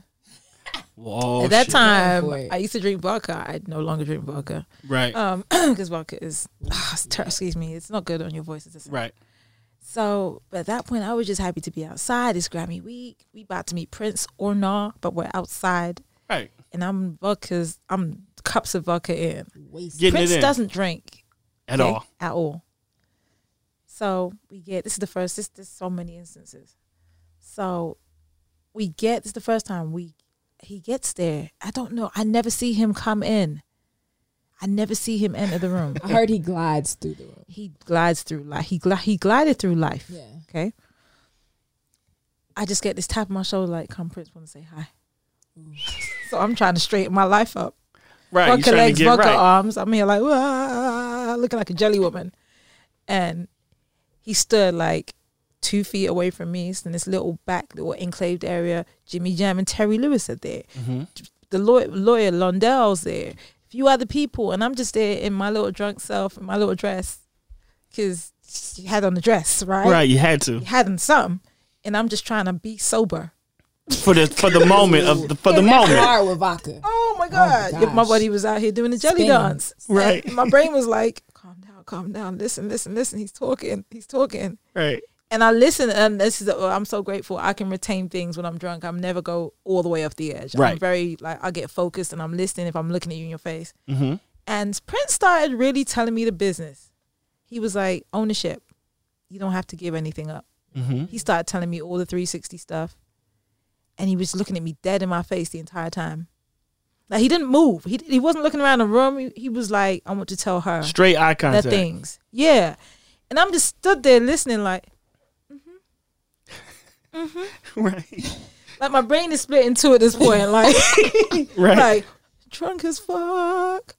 [0.95, 1.45] Whoa.
[1.45, 1.73] At that shit.
[1.73, 2.49] time, for it.
[2.53, 3.35] I used to drink vodka.
[3.47, 4.67] I no longer drink vodka.
[4.87, 5.15] Right.
[5.15, 8.67] um because vodka is ah, it's ter- excuse me it's not good on your voice
[8.91, 9.13] right.
[9.81, 13.27] so but at that point i was just happy to be outside it's grammy week
[13.33, 16.51] we about to meet prince or not but we're outside Right.
[16.73, 20.01] and i'm vodka's i'm cups of vodka in Waste.
[20.01, 21.25] Prince in doesn't drink
[21.69, 22.07] at okay, all.
[22.21, 22.65] at all
[23.95, 26.77] so we get this is the first this there's so many instances
[27.39, 27.99] so
[28.73, 30.15] we get this is the first time we
[30.63, 33.61] he gets there i don't know i never see him come in
[34.63, 37.45] i never see him enter the room I heard he glides through the room.
[37.49, 38.67] he glides through life.
[38.67, 40.07] He gli- he glided through life.
[40.09, 40.23] Yeah.
[40.49, 40.73] Okay.
[42.57, 44.89] I just get this tap on my shoulder, like, "Come, Prince, want to say hi."
[46.29, 47.75] so I'm trying to straighten my life up.
[48.31, 48.47] Right.
[48.47, 49.37] You vodka trying legs, to get vodka right.
[49.37, 49.77] arms.
[49.77, 52.35] I'm here like, "Wah," looking like a jelly woman,
[53.09, 53.49] and
[54.23, 55.15] he stood like
[55.61, 56.73] two feet away from me.
[56.73, 60.63] So in this little back little enclaved area, Jimmy Jam and Terry Lewis are there.
[60.79, 61.03] Mm-hmm.
[61.51, 63.31] The lawyer, lawyer Londell's there.
[63.33, 66.57] A few other people, and I'm just there in my little drunk self, in my
[66.57, 67.19] little dress,
[67.91, 69.87] because she had on the dress, right?
[69.89, 70.09] Right.
[70.09, 71.41] You had to He had on some,
[71.85, 73.33] and I'm just trying to be sober.
[74.03, 75.99] for the for the moment of the, for the moment.
[76.01, 76.81] car with vodka.
[76.85, 77.73] Oh my god!
[77.73, 77.95] gosh.
[77.95, 79.29] my buddy was out here doing the jelly Spin.
[79.29, 79.75] dance.
[79.89, 80.25] Right.
[80.25, 81.23] And my brain was like,
[81.87, 82.39] "Calm down, calm down.
[82.39, 83.19] Listen, listen, listen.
[83.19, 83.85] He's talking.
[83.91, 85.03] He's talking." Right.
[85.31, 87.39] And I listen, and this is I'm so grateful.
[87.39, 88.85] I can retain things when I'm drunk.
[88.85, 90.55] I'm never go all the way off the edge.
[90.55, 90.73] Right.
[90.73, 93.31] I'm very like I get focused and I'm listening if I'm looking at you in
[93.31, 93.73] your face.
[93.89, 94.17] Mm-hmm.
[94.47, 96.91] And Prince started really telling me the business.
[97.45, 98.63] He was like, ownership.
[99.31, 100.45] You don't have to give anything up.
[100.77, 101.07] Mm-hmm.
[101.07, 102.97] He started telling me all the 360 stuff.
[103.97, 106.29] And he was looking at me dead in my face the entire time.
[107.09, 107.85] Like he didn't move.
[107.85, 109.19] He he wasn't looking around the room.
[109.19, 111.67] He, he was like, I want to tell her Straight eye the contact.
[111.67, 112.19] things.
[112.31, 112.77] Yeah.
[113.31, 114.87] And I'm just stood there listening like
[115.53, 117.81] mm-hmm, mm-hmm.
[117.83, 118.39] Right.
[118.81, 120.49] like my brain is split in two at this point.
[120.51, 120.75] Like
[121.57, 121.79] Right.
[121.79, 122.05] like
[122.51, 123.97] drunk as fuck.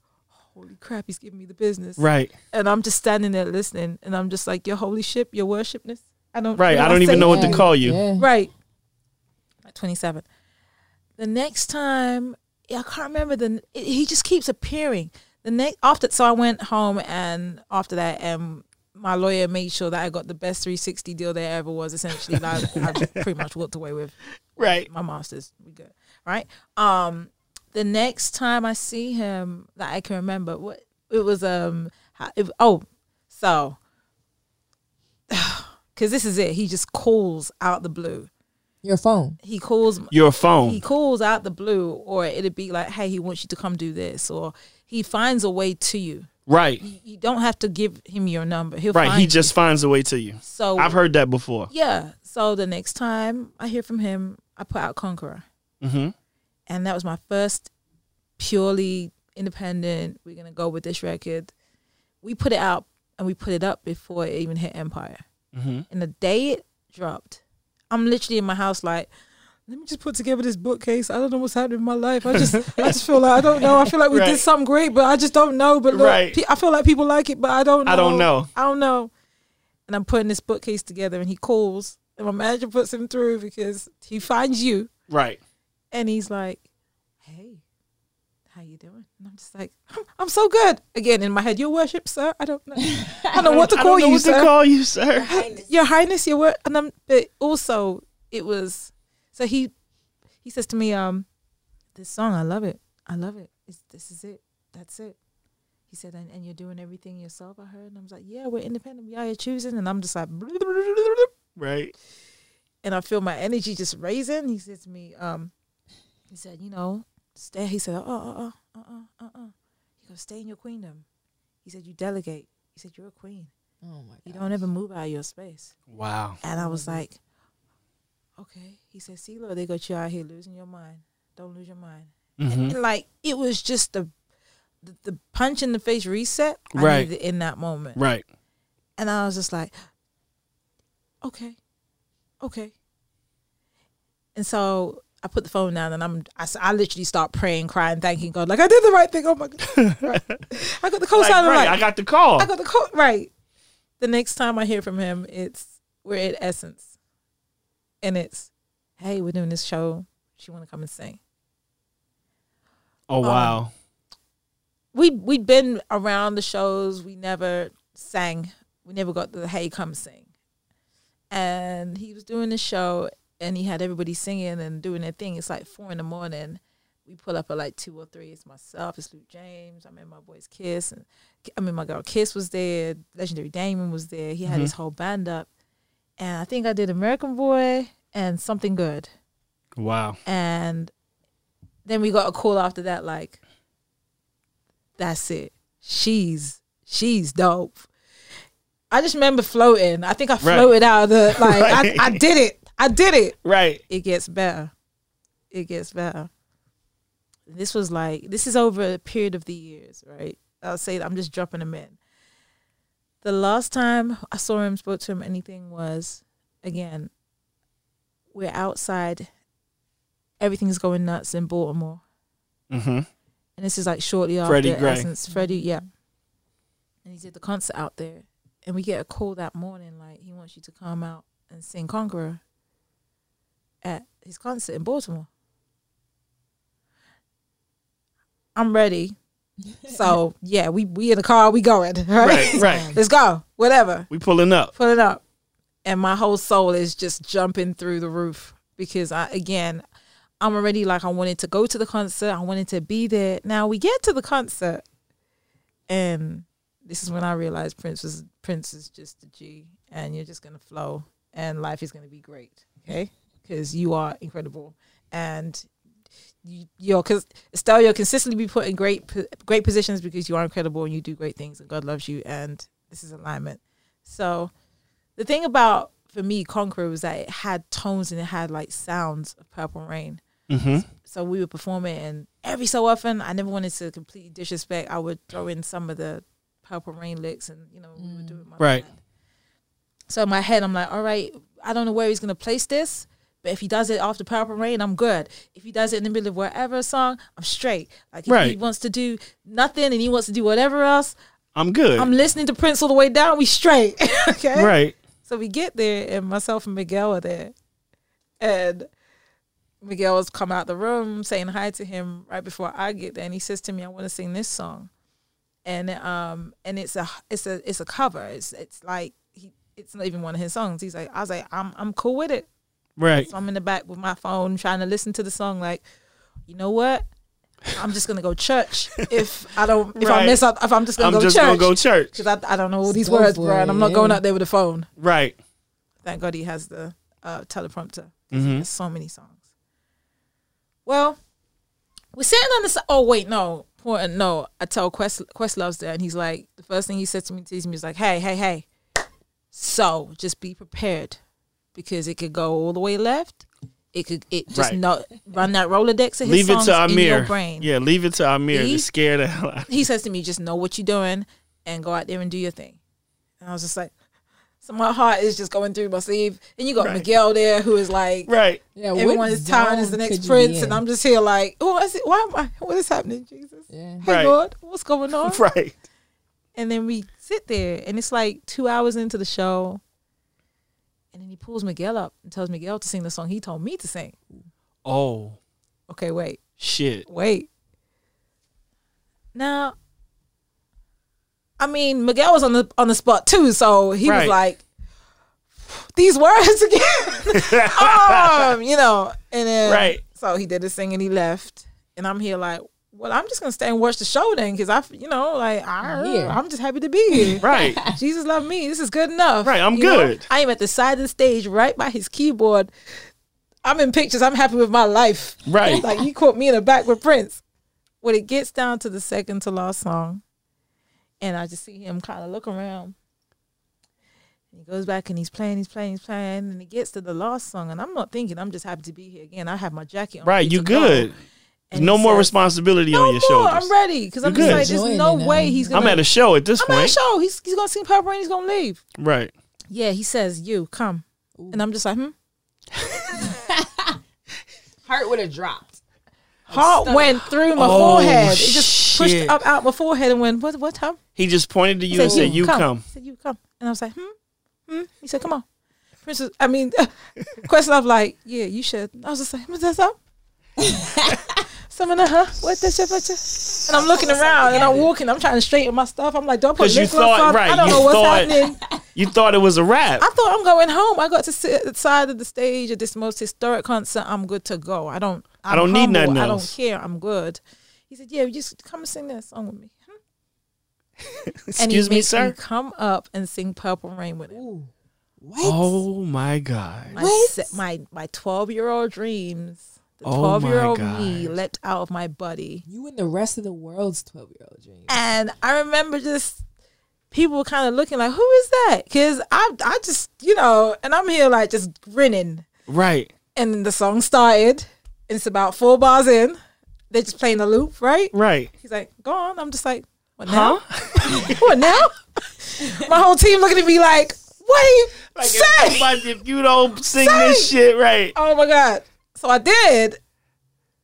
[0.54, 1.98] Holy crap, he's giving me the business.
[1.98, 2.32] Right.
[2.52, 6.00] And I'm just standing there listening and I'm just like, Your holy ship, your worshipness.
[6.32, 6.76] I don't Right.
[6.76, 7.20] you I don't even saying?
[7.20, 7.92] know what to call you.
[7.92, 8.14] yeah.
[8.18, 8.50] Right.
[9.66, 10.22] At 27.
[11.16, 12.34] The next time,
[12.70, 13.62] I can't remember the.
[13.74, 15.10] It, he just keeps appearing.
[15.42, 19.90] The next after, so I went home and after that, um, my lawyer made sure
[19.90, 21.92] that I got the best 360 deal there ever was.
[21.92, 24.14] Essentially, like, I pretty much walked away with
[24.56, 24.90] Right.
[24.90, 25.52] my masters.
[25.62, 25.92] We good,
[26.24, 26.46] right?
[26.78, 27.28] Um,
[27.72, 31.90] the next time I see him that I can remember, what it was, um,
[32.36, 32.82] it, oh,
[33.28, 33.76] so,
[35.28, 36.52] because this is it.
[36.52, 38.28] He just calls out the blue.
[38.84, 39.38] Your phone.
[39.42, 40.70] He calls Your phone.
[40.70, 43.76] he calls out the blue, or it'd be like, "Hey, he wants you to come
[43.76, 44.52] do this," or
[44.86, 46.26] he finds a way to you.
[46.46, 46.80] Right.
[46.82, 48.78] You, you don't have to give him your number.
[48.78, 49.08] He'll Right.
[49.08, 49.30] find He you.
[49.30, 50.34] just finds a way to you.
[50.42, 51.68] so I've heard that before.
[51.72, 52.12] yeah.
[52.22, 55.44] So the next time I hear from him, I put out Conqueror,
[55.82, 56.10] Mm-hmm.
[56.66, 57.70] and that was my first
[58.38, 60.20] purely independent.
[60.24, 61.52] We're gonna go with this record.
[62.22, 62.84] We put it out
[63.18, 65.18] and we put it up before it even hit Empire.
[65.56, 65.80] Mm-hmm.
[65.90, 67.42] And the day it dropped,
[67.90, 69.08] I'm literally in my house like,
[69.68, 71.08] let me just put together this bookcase.
[71.10, 72.26] I don't know what's happening in my life.
[72.26, 72.60] I just I
[72.92, 73.78] just feel like I don't know.
[73.78, 74.26] I feel like we Right.
[74.26, 75.80] did something great, but I just don't know.
[75.80, 76.44] But look, Right.
[76.48, 77.92] I feel like people like it, but I don't know.
[77.92, 78.46] I don't know.
[78.56, 79.10] I don't know.
[79.86, 83.40] And I'm putting this bookcase together and he calls and my manager puts him through
[83.40, 85.40] because he finds you Right.
[85.92, 86.60] and he's like,
[88.54, 89.04] how you doing?
[89.18, 90.80] And I'm just like, I'm, I'm so good.
[90.94, 92.32] Again in my head, your worship, sir.
[92.38, 92.76] I don't know.
[93.24, 94.38] I don't know what to call you, what sir.
[94.38, 95.26] to call you, sir.
[95.68, 96.54] Your Highness, your word.
[96.64, 98.92] And I'm, but also it was,
[99.32, 99.70] so he,
[100.42, 101.24] he says to me, um,
[101.94, 102.80] this song, I love it.
[103.06, 103.50] I love it.
[103.66, 104.40] It's, this is it.
[104.72, 105.16] That's it.
[105.88, 107.88] He said, and, and you're doing everything yourself, I heard.
[107.92, 109.06] And I was like, yeah, we're independent.
[109.06, 109.78] We are here choosing.
[109.78, 110.28] And I'm just like,
[111.56, 111.96] Right.
[112.82, 114.48] and I feel my energy just raising.
[114.48, 115.52] He said to me, um,
[116.28, 117.66] he said, you know, stay.
[117.66, 118.80] He said, uh, uh, uh, uh,
[119.20, 119.46] uh, uh.
[120.00, 121.04] He goes, stay in your queendom.
[121.62, 122.48] He said, you delegate.
[122.74, 123.46] He said, you're a queen.
[123.82, 124.20] Oh my god.
[124.24, 125.74] You don't ever move out of your space.
[125.86, 126.36] Wow.
[126.42, 127.16] And I was like,
[128.38, 128.78] okay.
[128.92, 130.98] He said, see, look, they got you out here losing your mind.
[131.36, 132.04] Don't lose your mind.
[132.40, 132.60] Mm-hmm.
[132.60, 134.08] And like, it was just the,
[134.82, 137.08] the, the punch in the face reset Right.
[137.08, 137.96] needed in that moment.
[137.96, 138.24] Right.
[138.98, 139.72] And I was just like,
[141.24, 141.56] okay,
[142.42, 142.72] okay.
[144.36, 147.98] And so I put the phone down and I'm, I, I literally start praying, crying,
[147.98, 148.46] thanking God.
[148.46, 149.26] Like, I did the right thing.
[149.26, 149.96] Oh my God.
[150.02, 150.22] Right.
[150.82, 151.30] I got the cosign.
[151.30, 151.64] Like, right.
[151.64, 152.42] like, I got the call.
[152.42, 153.32] I got the code right.
[154.00, 156.98] The next time I hear from him, it's we're at Essence,
[158.02, 158.50] and it's,
[158.98, 160.04] hey, we're doing this show.
[160.36, 161.20] She want to come and sing.
[163.08, 163.72] oh um, wow.
[164.92, 167.02] We we'd been around the shows.
[167.02, 168.52] We never sang.
[168.84, 170.26] We never got the hey, come sing.
[171.30, 173.08] And he was doing the show,
[173.40, 175.36] and he had everybody singing and doing their thing.
[175.36, 176.60] It's like four in the morning.
[177.06, 178.30] We pull up at like two or three.
[178.30, 179.84] It's myself, it's Luke James.
[179.86, 181.04] I mean, my boys Kiss, and
[181.56, 182.94] I mean, my girl Kiss was there.
[183.14, 184.34] Legendary Damon was there.
[184.34, 184.62] He had mm-hmm.
[184.62, 185.48] his whole band up,
[186.18, 189.08] and I think I did American Boy and something good.
[189.76, 190.16] Wow.
[190.26, 190.90] And
[191.84, 193.40] then we got a call after that, like,
[194.96, 195.52] that's it.
[195.80, 197.78] She's she's dope.
[198.90, 200.04] I just remember floating.
[200.04, 201.98] I think I floated out of the like Right.
[201.98, 202.63] I, I did it.
[202.78, 203.36] I did it.
[203.44, 203.82] Right.
[203.88, 204.72] It gets better.
[205.50, 206.30] It gets better.
[207.46, 210.38] This was like this is over a period of the years, right?
[210.62, 211.98] I'll say I'm just dropping them in.
[213.22, 216.24] The last time I saw him, spoke to him, anything was
[216.62, 217.10] again,
[218.32, 219.28] we're outside.
[220.40, 222.00] Everything's going nuts in Baltimore.
[222.72, 222.90] Mm-hmm.
[223.56, 224.90] And this is like shortly after Freddie Gray.
[224.90, 225.28] Essence.
[225.28, 225.80] Freddie, yeah.
[227.04, 228.24] And he did the concert out there.
[228.66, 231.62] And we get a call that morning, like he wants you to come out and
[231.62, 232.40] sing Conqueror
[233.84, 235.28] at his concert in Baltimore.
[238.56, 239.12] I'm ready.
[239.88, 241.94] So yeah, we we in the car, we going.
[242.08, 242.54] Right?
[242.54, 242.54] Right.
[242.54, 242.96] Right.
[242.96, 243.44] Let's go.
[243.54, 244.08] Whatever.
[244.10, 244.74] We pulling up.
[244.74, 245.22] Pulling up.
[245.84, 249.84] And my whole soul is just jumping through the roof because I again
[250.40, 252.32] I'm already like I wanted to go to the concert.
[252.32, 253.38] I wanted to be there.
[253.44, 254.82] Now we get to the concert
[255.88, 256.42] and
[256.84, 260.42] this is when I realized Prince was Prince is just a G and you're just
[260.42, 262.64] gonna flow and life is gonna be great.
[262.82, 263.10] Okay?
[263.46, 264.74] Because you are incredible.
[265.12, 265.62] And
[266.42, 269.04] you, you're because Estelle, you'll consistently be put in great
[269.46, 272.22] great positions because you are incredible and you do great things and God loves you
[272.26, 273.60] and this is alignment.
[274.02, 274.50] So
[275.16, 278.70] the thing about for me Conqueror was that it had tones and it had like
[278.72, 283.32] sounds of Purple Rain, hmm So we would perform it, and every so often, I
[283.32, 284.90] never wanted to completely disrespect.
[284.90, 286.22] I would throw in some of the
[286.62, 288.46] Purple Rain licks, and you know, we would do it.
[288.46, 288.84] My Right.
[288.84, 288.98] band.
[290.08, 292.66] So in my head, I'm like, all right, I don't know where he's gonna place
[292.66, 293.06] this,
[293.44, 295.28] but if he does it after Purple Rain, I'm good.
[295.54, 297.90] If he does it in the middle of whatever song, I'm straight.
[298.12, 301.14] Like if he wants to do nothing and he wants to do whatever else,
[301.54, 302.00] I'm good.
[302.00, 303.36] I'm listening to Prince all the way down.
[303.36, 304.64] We straight, okay?
[304.64, 304.96] right.
[305.22, 307.52] So we get there, and myself and Miguel are there,
[308.40, 308.86] and
[309.82, 313.24] Miguel has come out the room saying hi to him right before I get there,
[313.26, 314.88] and he says to me, "I want to sing this song,"
[315.66, 318.24] and um, and it's a it's a it's a cover.
[318.24, 320.80] It's it's like he it's not even one of his songs.
[320.80, 322.48] He's like, I was like, I'm I'm cool with it.
[322.96, 323.28] Right.
[323.28, 325.60] So I'm in the back with my phone trying to listen to the song.
[325.60, 325.82] Like,
[326.46, 327.04] you know what?
[327.78, 330.26] I'm just gonna go church if I don't if I Right.
[330.26, 332.10] mess up if I'm just gonna I'm go just church gonna go church.
[332.12, 334.12] because I I don't know all these Go words, for bro, and I'm not going
[334.12, 334.86] out there with a phone.
[334.96, 335.34] Right.
[336.04, 338.10] Thank God he has the uh, teleprompter.
[338.30, 338.44] Mhm.
[338.56, 339.30] There's so many songs.
[340.84, 341.18] Well,
[342.14, 342.84] we're sitting on the.
[342.90, 344.16] Oh wait, no, important.
[344.16, 347.32] No, I tell Quest Questlove's there, and he's like, the first thing he said to
[347.32, 348.66] me, teased me, was like, "Hey, hey, hey."
[349.50, 351.16] So just be prepared,
[351.74, 353.46] because it could go all the way left.
[353.92, 354.78] It could it just Right.
[354.78, 357.26] not run that Rolodex of his Leave it songs to in your Ahmir.
[357.26, 357.62] brain.
[357.62, 359.68] Yeah, leave it to Ahmir to He- scare the hell out.
[359.68, 361.26] He says to me, "Just know what you're doing,
[361.64, 362.78] and go out there and do your thing."
[363.40, 363.92] And I was just like,
[364.58, 366.94] so my heart is just going through my sleeve, and you got Right.
[366.96, 368.62] Miguel there, who is like, Right.
[368.74, 370.72] Yeah, Everyone is tired as the next prince, and?
[370.74, 372.50] I'm just here like, oh, is it, why am I?
[372.60, 373.66] What is happening, Jesus?
[373.68, 373.98] Yeah.
[374.00, 374.24] Hey Right.
[374.26, 375.32] Lord, what's going on?
[375.38, 375.74] Right.
[376.56, 379.80] And then we sit there, and it's like two hours into the show,
[381.14, 383.62] and then he pulls Miguel up and tells Miguel to sing the song he told
[383.62, 384.14] me to sing.
[384.84, 385.38] Oh
[385.90, 387.08] Okay, wait, shit.
[387.08, 387.48] wait.
[389.34, 389.74] Now,
[391.58, 394.20] I mean, Miguel was on the on the spot too, so he Right.
[394.20, 394.64] was like,
[395.96, 400.00] "These words again." um, you know, and then Right.
[400.14, 402.60] So he did his thing and he left, and I'm here like,
[402.96, 405.66] well, I'm just gonna stay and watch the show then, because I, you know, like
[405.66, 406.26] I, here.
[406.28, 407.38] I'm just happy to be here.
[407.42, 407.76] Right.
[407.98, 408.68] Jesus love me.
[408.68, 409.46] This is good enough.
[409.46, 409.96] Right, I'm You know?
[410.06, 410.26] good.
[410.30, 412.70] I am at the side of the stage, right by his keyboard.
[413.64, 414.22] I'm in pictures.
[414.22, 415.36] I'm happy with my life.
[415.46, 415.82] Right.
[415.82, 417.42] like you caught me in the back with Prince.
[418.00, 420.20] When it gets down to the second to last song,
[421.22, 422.94] and I just see him kind of look around.
[424.56, 427.14] He goes back and he's playing, he's playing, he's playing, and he gets to the
[427.14, 428.38] last song, and I'm not thinking.
[428.38, 429.48] I'm just happy to be here again.
[429.48, 430.26] I have my jacket on.
[430.26, 430.48] Right.
[430.50, 431.10] You to go.
[431.70, 431.76] Good.
[431.78, 433.20] And no more says, responsibility No on your more.
[433.50, 433.64] shoulders.
[433.64, 434.54] I'm ready because I'm You just good.
[434.58, 435.80] like, there's no way he's gonna.
[435.80, 437.18] I'm at a show at this I'm at a show.
[437.18, 438.20] He's he's gonna sing Purple Rain.
[438.20, 438.84] He's gonna leave.
[438.98, 439.30] Right.
[439.68, 441.04] Yeah, he says, "You come,"
[441.38, 442.10] and I'm just like, "Hmm."
[444.86, 445.80] Heart would have dropped.
[446.44, 448.32] Heart went through my Oh, forehead.
[448.32, 448.98] It just shit.
[448.98, 450.56] pushed up out my forehead and went, "What?
[450.56, 453.16] What time?" He just pointed to He you and said, "You come." He said, "You
[453.16, 454.12] come," and I was like, "Hmm."
[454.70, 454.82] Hmm?
[455.00, 455.44] He said, "Come on."
[456.02, 456.70] Princess, I mean,
[457.48, 458.90] Questlove, like, yeah, you should.
[459.04, 459.98] I was just like, what's that up?
[461.74, 462.26] Some of huh?
[462.40, 462.88] What the shit?
[462.88, 463.08] What
[463.68, 465.08] And I'm looking around and I'm walking.
[465.08, 466.14] I'm trying to straighten my stuff.
[466.14, 467.34] I'm like, do I put 'Cause you lip gloss thought- on?
[467.34, 468.80] right, I don't you know what's thought- happening.
[468.94, 470.00] You thought it was a rap.
[470.00, 471.00] I thought I'm going home.
[471.00, 474.04] I got to sit at the side of the stage at this most historic concert.
[474.06, 474.86] I'm good to go.
[474.86, 475.26] I don't.
[475.42, 476.00] I'm I don't need humble.
[476.00, 476.80] nothing I don't care.
[476.80, 477.40] I'm good.
[477.88, 479.98] He said, "Yeah, just come and sing that song with me." Hmm?
[481.26, 481.34] and
[481.72, 482.30] he Excuse me, makes sir.
[482.38, 484.38] come up and sing "Purple Rain" with him.
[484.38, 484.68] Ooh.
[485.18, 485.40] What?
[485.42, 486.92] Oh my god.
[486.92, 487.30] My What?
[487.30, 489.73] se- my my twelve year old dreams.
[490.04, 491.36] The Oh twelve year old my me God.
[491.36, 494.62] leapt out of my body, You and the rest of the world's 12 year old
[494.62, 494.84] dream.
[494.88, 496.42] and I remember just
[497.10, 500.94] people kind of looking like, "Who is that?" Because I I just you know, and
[500.94, 502.44] I'm here like just grinning.
[502.66, 503.12] Right.
[503.36, 504.64] and then the song started.
[505.10, 506.36] And it's about four bars in.
[506.90, 508.08] They're just playing the loop, right?
[508.14, 508.50] Right.
[508.62, 509.84] He's like, "Go on." I'm just like,
[510.16, 510.60] "What now?
[510.64, 511.34] Huh?
[511.40, 511.80] what now?"
[512.88, 514.14] My whole team looking at me like,
[514.46, 517.18] "What are you Like say?" if, if you don't sing Say.
[517.28, 518.12] this shit right.
[518.16, 518.82] Oh my god!
[519.24, 519.96] So I did,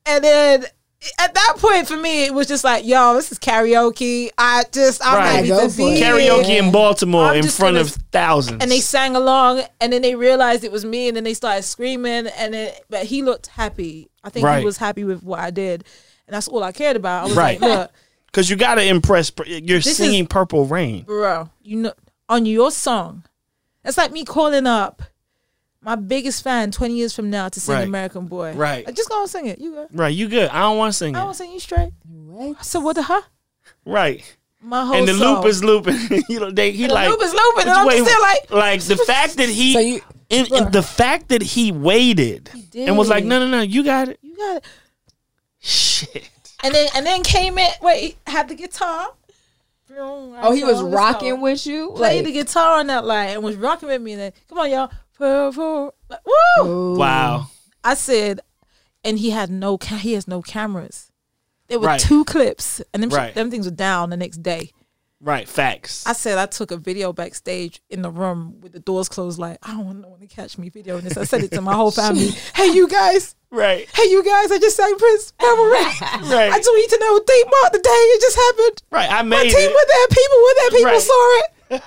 [0.07, 0.65] and then
[1.19, 5.05] at that point for me, it was just like, "Yo, this is karaoke." I just
[5.05, 5.27] I'm Right.
[5.31, 5.97] happy Go to be it.
[5.99, 6.15] here.
[6.15, 8.63] Karaoke in Baltimore I'm in front gonna- of thousands.
[8.63, 11.65] and they sang along and then they realized it was me and then they started
[11.65, 14.61] screaming and it but he looked happy i think Right.
[14.61, 15.85] he was happy with what i did
[16.27, 17.61] and that's all i cared about i was Right.
[17.61, 17.91] like look
[18.27, 19.31] Because you got to impress.
[19.45, 21.03] You're This singing is- Purple Rain.
[21.03, 21.93] bro you know
[22.31, 23.25] on your song
[23.85, 25.03] it's like me calling up
[25.83, 27.87] my biggest fan 20 years from now to sing Right.
[27.87, 28.85] american boy Right.
[28.87, 30.15] like, just go and sing it you go Right.
[30.15, 30.51] You good.
[30.51, 31.19] I don't want to sing it.
[31.19, 31.25] i it.
[31.25, 32.57] don't sing you straight What?
[32.59, 33.23] i said what the huh
[33.87, 34.23] Right.
[34.61, 35.37] my whole And the song.
[35.37, 35.97] loop is looping.
[36.29, 37.09] you know, they, he And the like.
[37.09, 40.01] loop is looping and i'm wait, still like like the fact that he, So you,
[40.29, 43.29] in, in the fact that he waited and was like, did.
[43.31, 44.19] no, no, no, you got it.
[44.23, 44.65] you got it
[45.63, 46.29] Shit.
[46.63, 49.09] and then and then came in wait he had the guitar
[49.99, 51.93] oh, he was rocking with you?
[51.97, 54.13] played Like, the guitar on that line and was rocking with me.
[54.13, 54.91] And then, come on, y'all.
[55.21, 55.95] Purple.
[56.09, 56.21] Like,
[56.59, 56.97] woo!
[56.97, 57.47] Wow.
[57.85, 58.41] I said,
[59.05, 61.13] and he had no ca- he has no cameras.
[61.69, 62.01] There were Right.
[62.01, 63.35] two clips, and them, sh- Right.
[63.35, 64.73] them things were down the next day.
[65.23, 65.47] Right.
[65.47, 66.07] Facts.
[66.07, 69.39] I said I took a video backstage in the room with the doors closed.
[69.39, 71.19] Like I don't want no one to catch me videoing this.
[71.19, 72.31] I said it to my whole family.
[72.55, 73.35] hey, you guys.
[73.51, 73.87] right.
[73.95, 74.51] Hey, you guys.
[74.51, 75.73] I just sang Prince Memory.
[76.33, 76.51] Right.
[76.51, 78.83] I just want you to know, deep mark the day it just happened.
[78.91, 79.13] Right.
[79.13, 79.75] I My made team it.
[79.75, 80.07] were there.
[80.09, 80.71] People were there.
[80.71, 81.03] People Right.
[81.03, 81.45] saw it.
[81.71, 81.79] You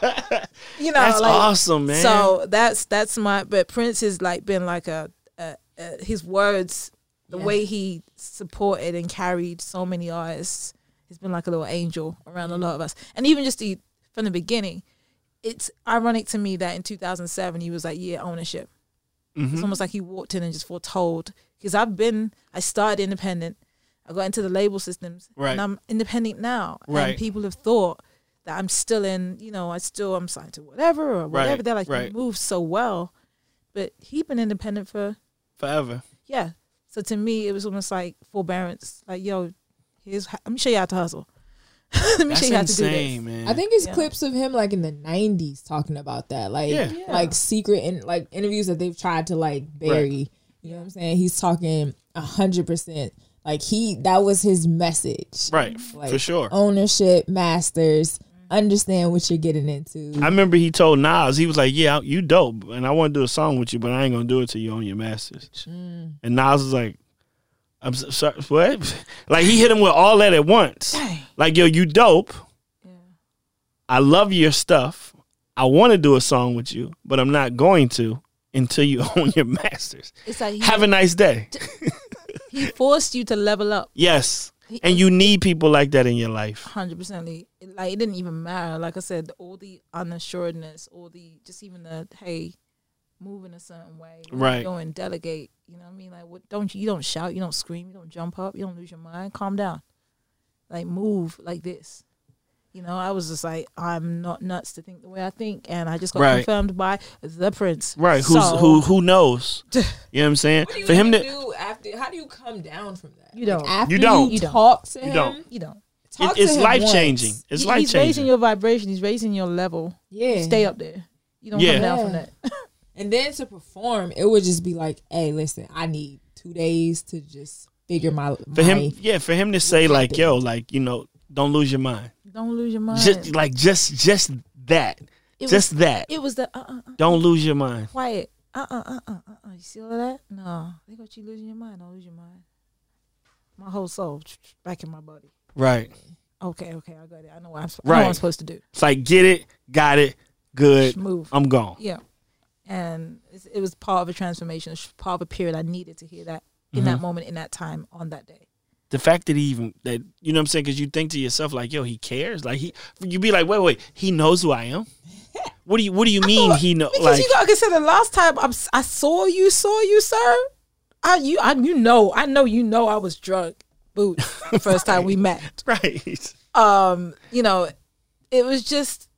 [0.92, 2.02] know, That's like, awesome, man.
[2.02, 3.44] So that's that's my.
[3.44, 6.92] But Prince has like been like a, a, a his words,
[7.30, 7.44] the Yeah.
[7.46, 10.74] way he supported and carried so many artists,
[11.10, 12.96] He's been like a little angel around a lot of us.
[13.16, 13.78] And even just the
[14.14, 14.82] from the beginning,
[15.44, 18.70] it's ironic to me that in 2007 he was like, yeah, ownership.
[19.38, 19.54] Mm-hmm.
[19.56, 21.34] It's almost like he walked in and just foretold.
[21.60, 23.58] Because I've been, I started independent.
[24.08, 25.52] I got into the label systems, Right.
[25.52, 26.78] and I'm independent now.
[26.88, 27.10] Right.
[27.10, 28.02] And people have thought
[28.46, 31.56] that I'm still in, you know, I still I'm signed to whatever or whatever.
[31.56, 32.08] Right, They're like, right.
[32.12, 33.14] you move so well,
[33.74, 35.16] but he been independent for
[35.58, 36.04] Forever.
[36.26, 36.52] yeah.
[36.90, 39.04] So to me, it was almost like forbearance.
[39.08, 39.52] Like, yo,
[40.04, 41.28] here's let me show you how to hustle.
[41.94, 43.34] let me That's show you how to do insane, this.
[43.34, 43.48] man.
[43.48, 43.94] I think it's Yeah.
[43.94, 46.92] clips of him like in the '90s talking about that, like Yeah.
[46.92, 47.12] Yeah.
[47.12, 50.30] like secret and like interviews that they've tried to like bury.
[50.62, 51.18] You know what I'm saying?
[51.18, 53.14] He's talking a hundred percent.
[53.46, 55.50] Like he, that was his message.
[55.52, 55.78] right.
[55.94, 56.48] Like for sure.
[56.52, 58.18] Ownership, masters,
[58.58, 60.14] understand what you're getting into.
[60.22, 63.20] I remember he told Nas, he was like, "Yeah, you dope, and I want to
[63.20, 64.96] do a song with you, but I ain't gonna do it till you own your
[64.96, 66.14] masters." Mm.
[66.24, 66.98] And Nas was like,
[67.82, 70.94] "I'm so, sorry, what?" like he hit him with all that at once.
[70.94, 71.20] Dang.
[71.36, 72.34] Like, yo, you dope.
[72.86, 72.92] Yeah.
[73.90, 75.14] I love your stuff.
[75.58, 78.22] I want to do a song with you, but I'm not going to
[78.54, 80.14] until you own your masters.
[80.26, 81.50] It's like he, Have a nice day.
[82.50, 83.90] he forced you to level up.
[83.94, 86.64] Yes, and you need people like that in your life.
[86.64, 87.26] hundred percent.
[87.26, 88.78] Like it didn't even matter.
[88.80, 92.54] Like I said, all the unassuredness, all the just even the hey,
[93.20, 94.64] move in a certain way, Right.
[94.64, 95.52] Go and delegate.
[95.68, 96.12] You know what I mean?
[96.12, 96.48] Like what?
[96.50, 96.82] Don't you?
[96.82, 97.34] You don't shout.
[97.34, 97.88] You don't scream.
[97.88, 98.56] You don't jump up.
[98.56, 99.34] You don't lose your mind.
[99.34, 99.82] Calm down.
[100.70, 102.04] Like move like this.
[102.74, 105.68] You know, I was just like, I'm not nuts to think the way I think,
[105.70, 106.36] and I just got Right.
[106.44, 107.96] confirmed by the prince.
[107.98, 108.24] Right?
[108.24, 108.82] Who's So- who?
[108.82, 109.64] Who knows?
[109.74, 110.66] You know what I'm saying?
[110.66, 111.98] What do you For him to do after?
[111.98, 113.38] How do you come down from that?
[113.38, 113.68] You don't.
[113.68, 114.28] After You don't.
[114.28, 114.52] You, You don't.
[114.52, 115.46] talk to You don't.
[115.52, 115.78] You don't.
[116.12, 116.92] talk it, it's life once.
[116.92, 117.34] changing.
[117.50, 118.02] It's He- life changing.
[118.02, 118.90] he's raising your vibration.
[118.90, 119.96] He's raising your level.
[120.10, 120.42] Yeah.
[120.44, 121.06] Stay up there.
[121.42, 121.74] You don't Yeah.
[121.74, 122.30] come down from that.
[122.96, 127.02] And then to perform, it would just be like, "Hey, listen, I need two days
[127.04, 130.18] to just figure my For him, yeah, for him to say like, happened?
[130.20, 132.12] yo, like you know, don't lose your mind.
[132.34, 133.00] Don't lose your mind.
[133.02, 134.32] Just like just just
[134.66, 135.00] that,
[135.40, 136.06] It just was, that.
[136.10, 137.90] It was the uh uh uh Don't lose your mind.
[137.92, 138.32] quiet.
[138.54, 139.32] Uh uh uh uh uh.
[139.46, 139.52] uh.
[139.54, 140.20] You see all that?
[140.30, 141.80] No, they got you losing your mind.
[141.80, 142.42] Don't lose your mind.
[143.58, 144.22] My whole soul
[144.66, 145.32] back in my body.
[145.56, 145.92] Right.
[146.42, 147.32] Okay, okay, I got it.
[147.36, 148.60] I know what I'm, I know what I'm supposed to do.
[148.74, 150.16] It's like get it, got it,
[150.56, 150.98] good.
[150.98, 151.30] Move.
[151.32, 151.76] I'm gone.
[151.80, 151.98] Yeah,
[152.68, 153.20] and
[153.54, 154.76] it was part of a transformation.
[154.98, 155.56] Part of a period.
[155.56, 156.86] I needed to hear that in Mm-hmm.
[156.88, 158.48] that moment, in that time, on that day.
[158.94, 161.20] The fact that he even that you know what I'm saying because you think to
[161.20, 162.46] yourself like, yo, he cares.
[162.46, 164.86] Like he, you be like, wait, wait, he knows who I am.
[165.66, 166.92] What do you What do you mean he know?
[166.92, 170.36] Because Like you gotta consider the last time I'm, I saw you, saw you, sir.
[171.02, 173.64] I you I you know I know you know I was drunk,
[173.96, 174.18] boot
[174.52, 175.64] the first time we met.
[175.66, 176.34] right.
[176.54, 177.68] um you know
[178.30, 179.10] it was just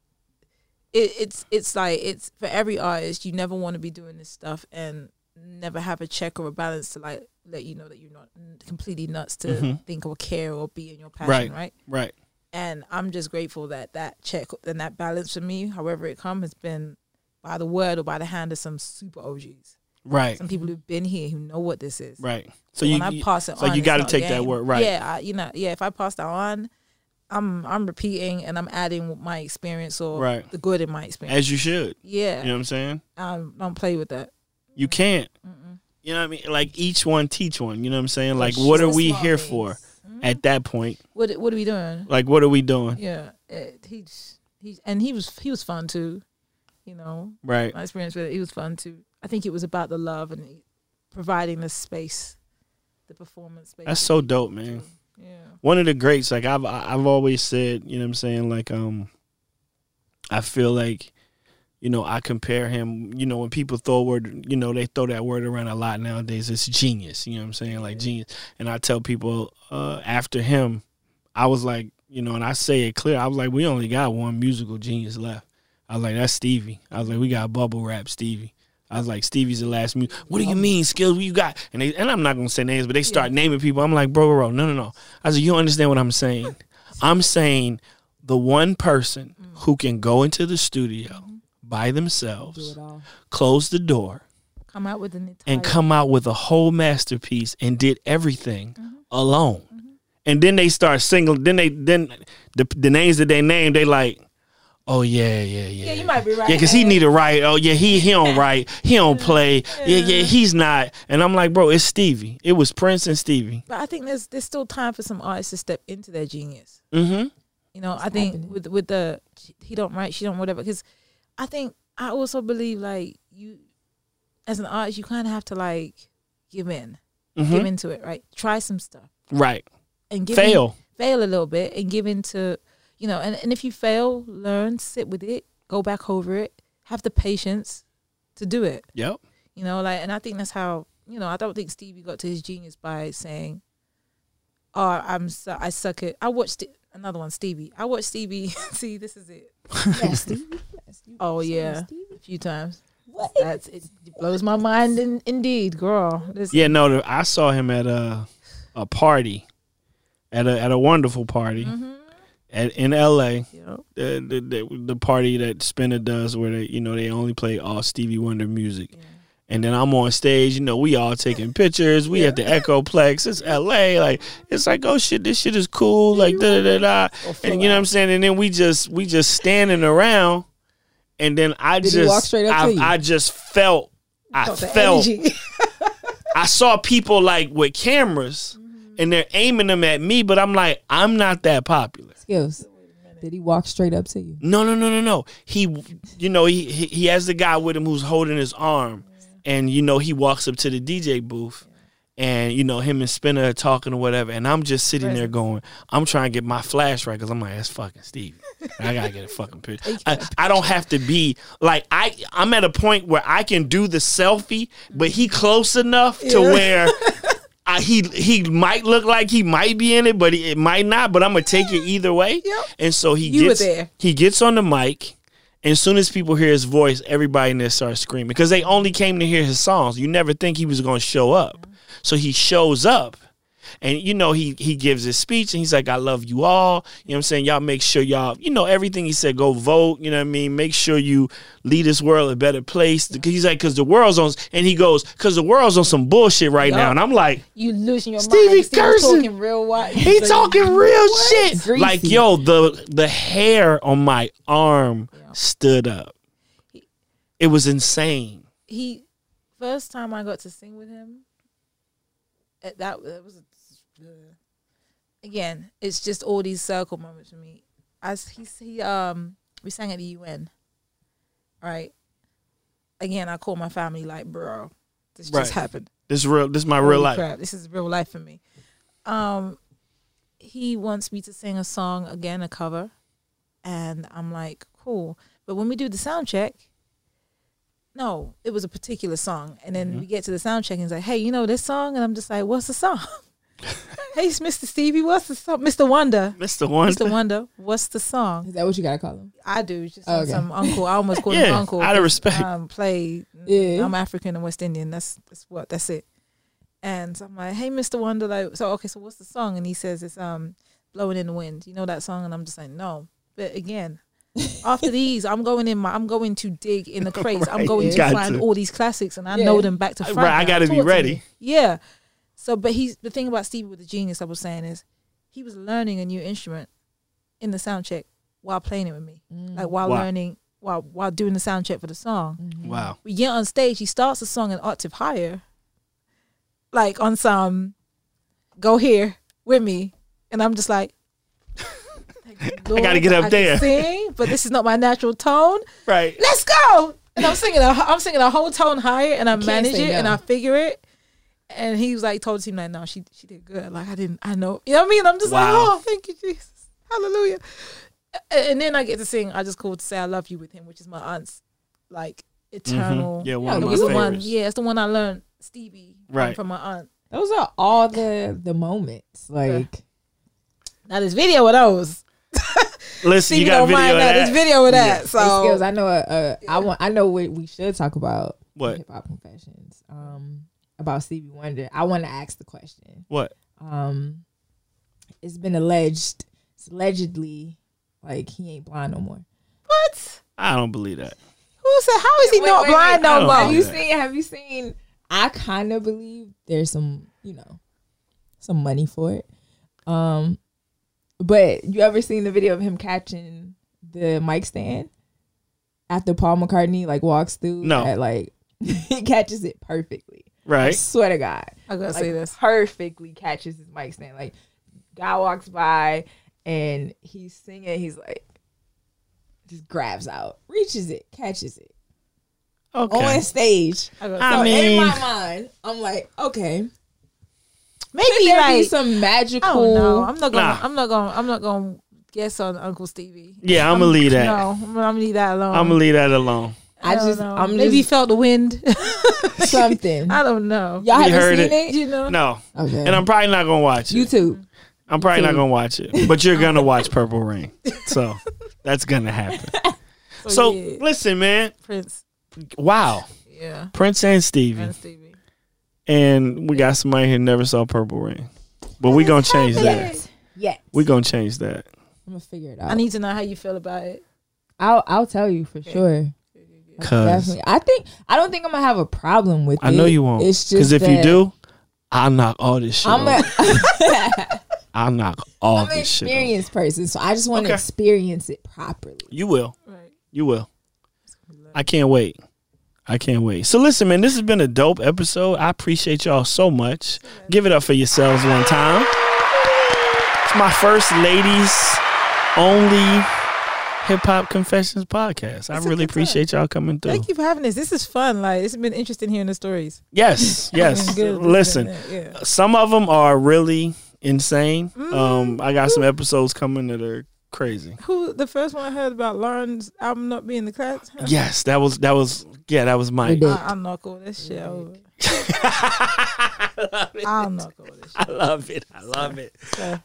[0.94, 4.30] it, it's it's like it's for every artist you never want to be doing this
[4.30, 5.10] stuff and
[5.44, 8.30] never have a check or a balance to like let you know that you're not
[8.66, 11.52] completely nuts to think or care or be in your passion Right.
[11.52, 12.14] right, Right.
[12.54, 16.42] and i'm just grateful that that check and that balance for me however it comes
[16.44, 16.96] has been
[17.44, 20.38] by the word or by the hand of some super og's Right.
[20.38, 22.50] some people who've been here who know what this is Right.
[22.74, 24.84] So when you, I pass it so on, you got to take that word right.
[24.84, 25.72] Yeah, I, you know, yeah.
[25.72, 26.70] If I pass that on,
[27.30, 30.52] I'm I'm repeating and I'm adding my experience or Right.
[30.52, 31.38] the good in my experience.
[31.40, 31.96] As you should.
[32.04, 33.02] yeah, You know what I'm saying?
[33.18, 34.30] um, don't play with that.
[34.76, 35.30] You can't.
[36.04, 36.42] You know what I mean?
[36.48, 37.84] Like each one teach one.
[37.84, 38.38] You know what I'm saying?
[38.38, 39.78] Like what are we here for
[40.22, 41.00] at that point?
[41.14, 42.06] What what are we doing?
[42.08, 42.98] Like what are we doing?
[43.00, 46.22] Yeah, it, he's he's and he was he was fun too.
[46.86, 47.74] You know, Right.
[47.74, 49.00] my experience with it, he was fun too.
[49.24, 50.62] I think it was about the love and
[51.12, 52.38] providing the space,
[53.08, 53.88] the performance space.
[53.88, 54.84] That's so dope, man.
[55.18, 55.30] Yeah.
[55.62, 58.48] One of the greats, like I've I've always said, you know what I'm saying?
[58.50, 59.10] Like um
[60.30, 61.12] I feel like
[61.86, 65.06] you know, I compare him, you know, when people throw word, you know, they throw
[65.06, 66.50] that word around a lot nowadays.
[66.50, 67.80] It's genius, you know what I'm saying?
[67.80, 68.36] Like genius.
[68.58, 70.82] And I tell people uh after him,
[71.36, 73.20] I was like, you know, and I say it clear.
[73.20, 75.46] I was like, we only got one musical genius left.
[75.88, 76.80] I was like, that's Stevie.
[76.90, 78.56] I was like, we got bubble rap Stevie.
[78.90, 80.18] I was like, Stevie's the last music.
[80.28, 81.14] What do you mean, skills?
[81.14, 81.56] What you got?
[81.72, 83.84] And they, and I'm not gonna say names, but they start naming people.
[83.84, 84.92] I'm like, bro, bro, bro, no, no, no.
[85.24, 86.56] I said, you don't understand what I'm saying.
[87.04, 87.80] I'm saying
[88.24, 91.26] the one person who can go into the studio
[91.68, 92.78] by themselves,
[93.30, 94.22] close the door,
[94.68, 98.74] Come out with an entire and come out with a whole masterpiece and did everything
[98.78, 98.96] Mm-hmm.
[99.12, 99.62] alone.
[100.26, 101.44] And then they start singing.
[101.44, 102.14] Then they then
[102.58, 104.20] the the names that they name they like.
[104.88, 105.86] Oh yeah, yeah, yeah.
[105.86, 106.50] Yeah, you might be right.
[106.50, 107.42] Yeah, because he need to write.
[107.44, 108.70] Oh yeah, he he don't write.
[108.84, 109.64] He don't play.
[109.86, 110.94] Yeah, yeah, he's not.
[111.10, 112.40] And I'm like, bro, it's Stevie.
[112.44, 113.64] It was Prince and Stevie.
[113.68, 116.82] But I think there's there's still time for some artists to step into their genius.
[116.92, 117.28] Mm-hmm.
[117.74, 118.50] You know, I think happening.
[118.52, 119.22] with with the
[119.64, 120.62] he don't write, she don't whatever.
[120.64, 120.84] Because
[121.38, 123.60] I think I also believe like you,
[124.48, 125.96] as an artist, you kind of have to like
[126.52, 126.98] give in,
[127.36, 127.66] give Mhm.
[127.68, 128.24] into it, right?
[128.36, 129.66] Try some stuff Right.
[130.12, 130.76] and give in- Fail.
[130.96, 132.58] fail a little bit, and give into,
[132.98, 136.62] you know, and and if you fail, learn, sit with it, go back over it,
[136.84, 137.84] have the patience
[138.36, 138.86] to do it.
[138.94, 139.20] Yep.
[139.56, 141.28] You know, like, and I think that's how you know.
[141.28, 143.62] I don't think Stevie got to his genius by saying,
[144.74, 147.72] "Oh, I'm su- I suck at." I watched it, another one, Stevie.
[147.78, 148.48] I watched Stevie.
[148.72, 149.52] See, this is it.
[150.04, 150.60] Yeah, Stevie.
[151.08, 151.84] Yeah, Oh yeah,
[152.14, 152.82] a few times.
[153.06, 153.32] What?
[153.40, 153.84] That's it.
[154.20, 155.00] Blows my mind.
[155.00, 156.24] In, indeed, girl.
[156.34, 156.68] This, Yeah.
[156.68, 158.28] No, I saw him at a
[158.76, 159.46] a party,
[160.32, 161.94] at a at a wonderful party Mm-hmm.
[162.52, 163.46] at in L.A.
[163.54, 167.10] You know, The, the the the party that Spinna does, where they you know they
[167.10, 168.92] only play all Stevie Wonder music.
[169.48, 172.10] And then I'm on stage, you know, we all taking pictures.
[172.10, 173.28] We at the Echoplex.
[173.28, 174.02] It's LA.
[174.04, 176.16] Like, it's like, oh shit, this shit is cool.
[176.16, 177.08] Like, da da da da.
[177.44, 178.10] And you know what I'm saying?
[178.10, 180.46] And then we just we just standing around.
[181.20, 182.82] And then I Did just walk straight up I, to you?
[182.82, 183.92] I just felt
[184.34, 185.08] I Felt felt.
[186.36, 188.58] I saw people like with cameras
[188.96, 189.02] Mm-hmm.
[189.02, 192.14] and they're aiming them at me, but I'm like, I'm not that popular.
[192.16, 192.66] Skills.
[193.22, 194.38] Did he walk straight up to you?
[194.40, 195.26] No, no, no, no, no.
[195.46, 195.68] He,
[196.20, 199.04] you know, he he has the guy with him who's holding his arm,
[199.46, 201.66] and you know he walks up to the DJ booth,
[202.18, 205.28] and you know him and Spinna are talking or whatever, and I'm just sitting there
[205.28, 208.36] going, I'm trying to get my flash right because I'm like, that's fucking Stevie.
[208.80, 209.98] I gotta get a fucking picture.
[210.06, 212.16] I, I don't have to be like I.
[212.32, 216.40] I'm at a point where I can do the selfie, but he close enough to
[216.42, 216.88] where.
[217.68, 220.86] I, he he might look like he might be in it, but he, it might
[220.86, 221.12] not.
[221.12, 222.40] But I'm gonna take it either way.
[222.46, 222.66] Yep.
[222.78, 223.90] And so he You gets there.
[223.98, 225.16] he gets on the mic,
[225.64, 228.62] and as soon as people hear his voice, everybody in there starts screaming because they
[228.62, 230.00] only came to hear his songs.
[230.00, 231.66] You never think he was gonna show up,
[232.06, 233.18] so he shows up.
[233.82, 236.86] And you know he he gives his speech and he's like, I love you all.
[237.04, 237.46] You know what I'm saying?
[237.46, 240.00] Y'all make sure y'all, you know, everything he said, go vote.
[240.00, 240.56] You know what I mean?
[240.56, 241.30] Make sure you
[241.64, 243.08] lead this world a better place.
[243.08, 246.08] Because he's like, because the world's on, and he goes, because the world's on some
[246.08, 246.92] bullshit right now.
[246.92, 248.66] And I'm like, you losing your Stevie mind.
[248.66, 249.94] Stevie talking real white.
[249.96, 251.62] he talking real shit.
[251.64, 251.82] Greasy.
[251.82, 256.16] Like yo, the the hair on my arm stood up.
[257.40, 258.46] It was insane.
[258.68, 259.06] he
[259.60, 261.22] first time I got to sing with him.
[262.66, 263.42] Eh, That that was
[265.24, 265.72] again.
[265.82, 267.64] It's just all these circle moments for me.
[268.02, 270.50] As he he um we sang at the UN,
[271.62, 271.92] right?
[273.02, 274.72] Again, I call my family like, bro,
[275.16, 275.42] this Right.
[275.42, 275.90] just happened.
[276.08, 276.48] This is real.
[276.48, 277.18] This is my real life.
[277.18, 278.42] crap, this is real life for me.
[279.06, 279.58] Um,
[280.40, 282.92] he wants me to sing a song again, a cover,
[283.64, 285.18] and I'm like, cool.
[285.46, 286.54] But when we do the sound check,
[287.96, 290.00] no, it was a particular song, and then Mm-hmm.
[290.02, 292.04] we get to the sound check, and he's like, hey, you know this song, and
[292.04, 293.00] I'm just like, what's the song?
[294.16, 294.66] hey, it's Mr.
[294.66, 295.62] Stevie, what's the song?
[295.62, 295.88] Mr.
[295.88, 296.68] Wonder, Mr.
[296.70, 296.92] One.
[296.92, 297.10] Mr.
[297.10, 298.48] Wonder, what's the song?
[298.48, 299.34] Is that what you gotta call him?
[299.46, 299.88] I do.
[299.88, 300.30] Just Okay.
[300.30, 300.86] some uncle.
[300.86, 301.82] I almost call him uncle.
[301.82, 302.42] out of respect.
[302.42, 303.26] Um, play.
[303.46, 303.86] Yeah.
[303.86, 304.90] I'm African and West Indian.
[304.92, 305.70] That's that's what.
[305.70, 306.06] That's it.
[306.84, 308.00] And so I'm like, hey, Mr.
[308.00, 308.28] Wonder.
[308.28, 308.88] Like, so okay.
[308.90, 309.58] So what's the song?
[309.58, 310.56] And he says it's um,
[310.94, 311.66] blowing in the wind.
[311.66, 312.26] You know that song?
[312.26, 313.08] And I'm just like, no.
[313.36, 314.00] But again,
[314.66, 315.94] after these, I'm going in my.
[315.94, 317.48] I'm going to dig in the crates.
[317.48, 318.40] I'm going to find to.
[318.42, 319.46] all these classics, and I Yeah.
[319.46, 320.18] know them back to front.
[320.18, 321.22] Right, I gotta be ready.
[321.40, 321.78] Yeah.
[322.36, 324.22] So, but he's the thing about Stevie with the genius.
[324.22, 324.84] I was saying is,
[325.30, 326.70] he was learning a new instrument
[327.40, 328.06] in the sound check
[328.42, 329.56] while playing it with me, mm.
[329.56, 330.04] like while Wow.
[330.04, 332.38] learning, while while doing the sound check for the song.
[332.42, 332.68] Mm-hmm.
[332.70, 332.98] Wow.
[333.04, 333.80] We get on stage.
[333.80, 335.42] He starts the song an octave higher,
[336.74, 337.74] like on some,
[338.60, 339.16] go here
[339.46, 339.94] with me,
[340.30, 340.94] and I'm just like.
[341.56, 345.14] "Thank you, I gotta get up I there." sing, but this is not my natural
[345.14, 346.16] tone Right.
[346.20, 346.96] let's go.
[347.18, 349.88] And I'm singing, a, I'm singing a whole tone higher, and I can't manage say
[349.90, 350.08] it, and.
[350.08, 350.86] I figure it.
[351.50, 353.72] And he was like, told the team like, no, she she did good.
[353.72, 355.06] Like I didn't, I know, you know what I mean.
[355.06, 357.38] I'm just like, oh, thank you, Jesus, hallelujah.
[358.32, 359.32] And then I get to sing.
[359.32, 361.42] I just called to say I love you with him, which is my aunt's
[361.90, 363.20] like eternal.
[363.20, 363.28] Mm-hmm.
[363.30, 366.36] Yeah, one of Yeah, my It one, yeah, it's the one I learned Stevie Right.
[366.36, 366.90] from my aunt.
[367.12, 369.30] Those are all the the moments.
[369.30, 369.84] Like
[370.90, 372.04] Now this video of those.
[373.04, 374.14] Listen, Stevie you got a don't video mind of that.
[374.14, 374.26] that.
[374.26, 375.02] This video of that.
[375.02, 375.62] Hey, So skills.
[375.62, 375.88] I know.
[375.88, 376.82] Uh, I want.
[376.82, 378.38] I know what we should talk about.
[378.56, 378.78] What?
[378.78, 379.84] Hip hop confessions.
[379.90, 380.42] Um,
[380.80, 381.70] about Stevie Wonder.
[381.74, 383.06] I want to ask the question.
[383.08, 383.34] What?
[383.62, 384.26] Um,
[385.22, 386.26] it's been alleged.
[386.56, 387.58] It's allegedly
[388.04, 389.26] like he ain't blind no more.
[389.66, 390.22] what?
[390.38, 391.14] I don't believe that.
[391.64, 391.98] Who said?
[392.00, 393.10] How is he Wait, not wait, blind wait.
[393.10, 393.36] no more?
[393.36, 393.74] Have you that.
[393.74, 393.98] seen?
[393.98, 394.76] Have you seen?
[395.10, 397.60] I kind of believe there's some, you know,
[398.40, 399.26] some money for it.
[399.88, 400.38] Um,
[401.20, 403.56] but you ever seen the video of him catching
[403.92, 404.90] the mic stand
[405.90, 407.64] after Paul McCartney like walks through?
[407.64, 407.86] No.
[407.86, 410.26] at, like he catches it perfectly.
[410.46, 410.76] Right, I Right.
[410.76, 412.36] swear to God, I gotta like say this.
[412.36, 414.16] perfectly catches his mic stand.
[414.16, 414.34] Like
[414.96, 416.06] guy walks by
[416.46, 417.80] and he's singing.
[417.80, 418.24] He's like,
[419.48, 421.72] just grabs out, reaches it, catches it
[422.76, 423.16] Okay.
[423.16, 423.90] on stage.
[424.02, 426.68] I gotta So mean- in my mind, I'm like, okay,
[427.96, 430.04] maybe maybe there be like some I don't know.
[430.04, 430.48] I'm not gonna.
[430.48, 430.60] Nah.
[430.62, 431.12] I'm not gonna.
[431.12, 431.76] I'm not gonna
[432.12, 433.36] guess on Uncle Stevie.
[433.42, 434.26] Yeah, I'm gonna leave that.
[434.26, 435.56] No, I'm gonna leave that alone.
[435.56, 436.56] I'm gonna leave that alone.
[436.84, 437.36] I I don't just, know.
[437.36, 438.62] I'm maybe just felt the wind.
[439.38, 440.12] something.
[440.12, 440.82] I don't know.
[440.86, 441.52] Y'all You haven't heard seen it.
[441.52, 441.74] it?
[441.76, 442.10] You know.
[442.10, 442.80] No, Okay.
[442.86, 443.96] and I'm probably not gonna watch it.
[443.96, 444.46] YouTube.
[444.88, 447.52] I'm probably not gonna watch it, but you're gonna watch Purple Rain,
[447.88, 448.14] so
[448.64, 449.50] that's gonna happen.
[450.28, 451.52] Oh, so yeah, listen, man.
[451.62, 452.04] Prince.
[452.58, 453.68] Wow, Yeah.
[453.74, 455.05] Prince and Stevie, And Stevie.
[455.88, 458.30] And we got somebody who never saw Purple Rain,
[458.80, 459.64] but we gonna change that.
[459.64, 460.08] Yes.
[460.36, 460.60] Yes.
[460.74, 461.66] We gonna change that.
[462.08, 462.72] I'm gonna figure it out.
[462.72, 464.04] I need to know how you feel about it.
[464.60, 466.14] I'll I'll tell you for sure.
[466.82, 467.44] Cause Definitely.
[467.48, 469.66] I think I don't think I'm gonna have a problem with it.
[469.66, 469.76] I it.
[469.76, 470.24] know you won't.
[470.24, 471.32] It's just Because if you that do,
[471.92, 472.92] I'll knock all this shit.
[472.92, 473.40] I'm off.
[473.40, 474.42] a
[474.74, 476.08] I'll knock all I'm an this shit.
[476.08, 476.12] off.
[476.12, 477.54] experienced person, so I just want to Okay.
[477.56, 478.98] experience it properly.
[479.10, 479.56] You will.
[479.66, 479.92] Right.
[480.12, 480.50] You will.
[481.54, 482.18] I can't wait.
[482.88, 483.46] I can't wait.
[483.48, 485.36] So listen, man, this has been a dope episode.
[485.36, 487.00] I appreciate y'all so much.
[487.32, 488.86] Give it up for yourselves one time.
[490.26, 491.76] It's my first ladies
[492.38, 493.04] only
[493.86, 495.50] hip hop confessions podcast.
[495.50, 496.92] I It's a really appreciate y'all coming through.
[496.92, 497.56] Thank you for having this.
[497.56, 498.22] This is fun.
[498.22, 499.82] Like it's been interesting hearing the stories.
[499.92, 500.98] Yes, yes.
[500.98, 502.14] Listen, Yeah.
[502.24, 504.70] some of them are really insane.
[504.78, 504.94] Mm.
[504.94, 507.06] Um, I got some episodes coming that are
[507.36, 507.76] crazy.
[507.84, 510.90] Who the first one I heard about Lauryn's album not being the class?
[511.06, 513.24] Yes, that was that was yeah, that was mine.
[513.24, 514.74] I, I'll knock all this shit over.
[517.06, 517.96] I'll knock all this shit.
[517.96, 518.66] I love it.
[518.74, 519.36] I love it.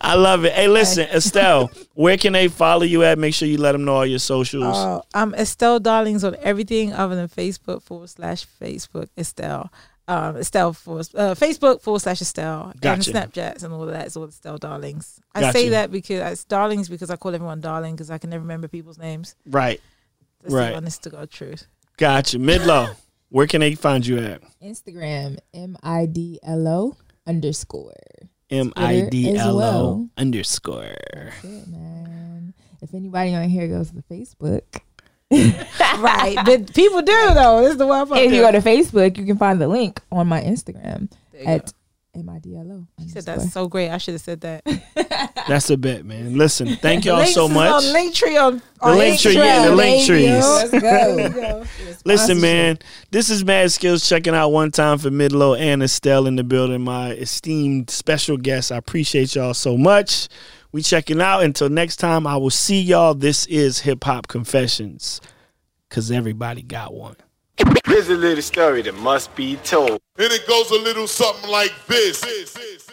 [0.01, 0.53] I love it.
[0.53, 3.19] Hey, listen, Estelle, where can they follow you at?
[3.19, 4.77] Make sure you let them know all your socials.
[4.77, 9.73] Uh, I'm Estelle Darlings on everything other than Facebook forward slash Facebook Estelle.
[10.11, 12.93] Um, Estelle forward, uh, Facebook forward slash Estelle Gotcha.
[12.93, 13.03] and
[13.33, 15.21] Snapchats and all of that is all Estelle Darlings.
[15.37, 15.53] I Gotcha.
[15.59, 18.67] say that because it's Darlings because I call everyone Darling because I can never remember
[18.67, 19.37] people's names.
[19.47, 19.81] right.
[20.43, 20.71] That's Right.
[20.71, 21.67] the honest to God truth.
[21.97, 22.39] Gotcha.
[22.39, 22.97] Midlo,
[23.29, 24.43] where can they find you at?
[24.61, 26.97] Instagram M I D L O
[27.27, 27.93] underscore.
[28.51, 30.09] M I D L O well.
[30.17, 30.97] underscore.
[31.43, 32.55] Good man.
[32.83, 34.63] If anybody on here goes to Facebook,
[35.31, 37.61] right, but people do though.
[37.63, 38.09] This is the one.
[38.19, 41.11] if you go to Facebook, you can find the link on my Instagram
[41.47, 41.73] at go.
[42.13, 42.87] M I D L O.
[43.01, 43.91] He said that's so great.
[43.91, 44.65] I should have said that.
[45.49, 46.37] That's a bet, man.
[46.37, 47.71] Listen, thank y'all so much.
[47.71, 50.07] On Linktree on, The on link tree, yeah, the Instagram, link baby.
[50.07, 50.45] trees.
[50.45, 51.41] Let's There you go.
[51.41, 51.65] go.
[52.05, 52.79] Listen, man,
[53.11, 56.83] this is Mad Skillz checking out one time for Midlo and Estelle in the building.
[56.83, 58.71] My esteemed special guests.
[58.71, 60.29] I appreciate y'all so much.
[60.73, 61.43] We checking out.
[61.43, 63.15] Until next time, I will see y'all.
[63.15, 65.21] This is Hip Hop Confessions.
[65.89, 67.17] Cause everybody got one.
[67.85, 70.01] Here's a little story that must be told.
[70.17, 72.21] And it goes a little something like this.
[72.21, 72.90] this, this, this.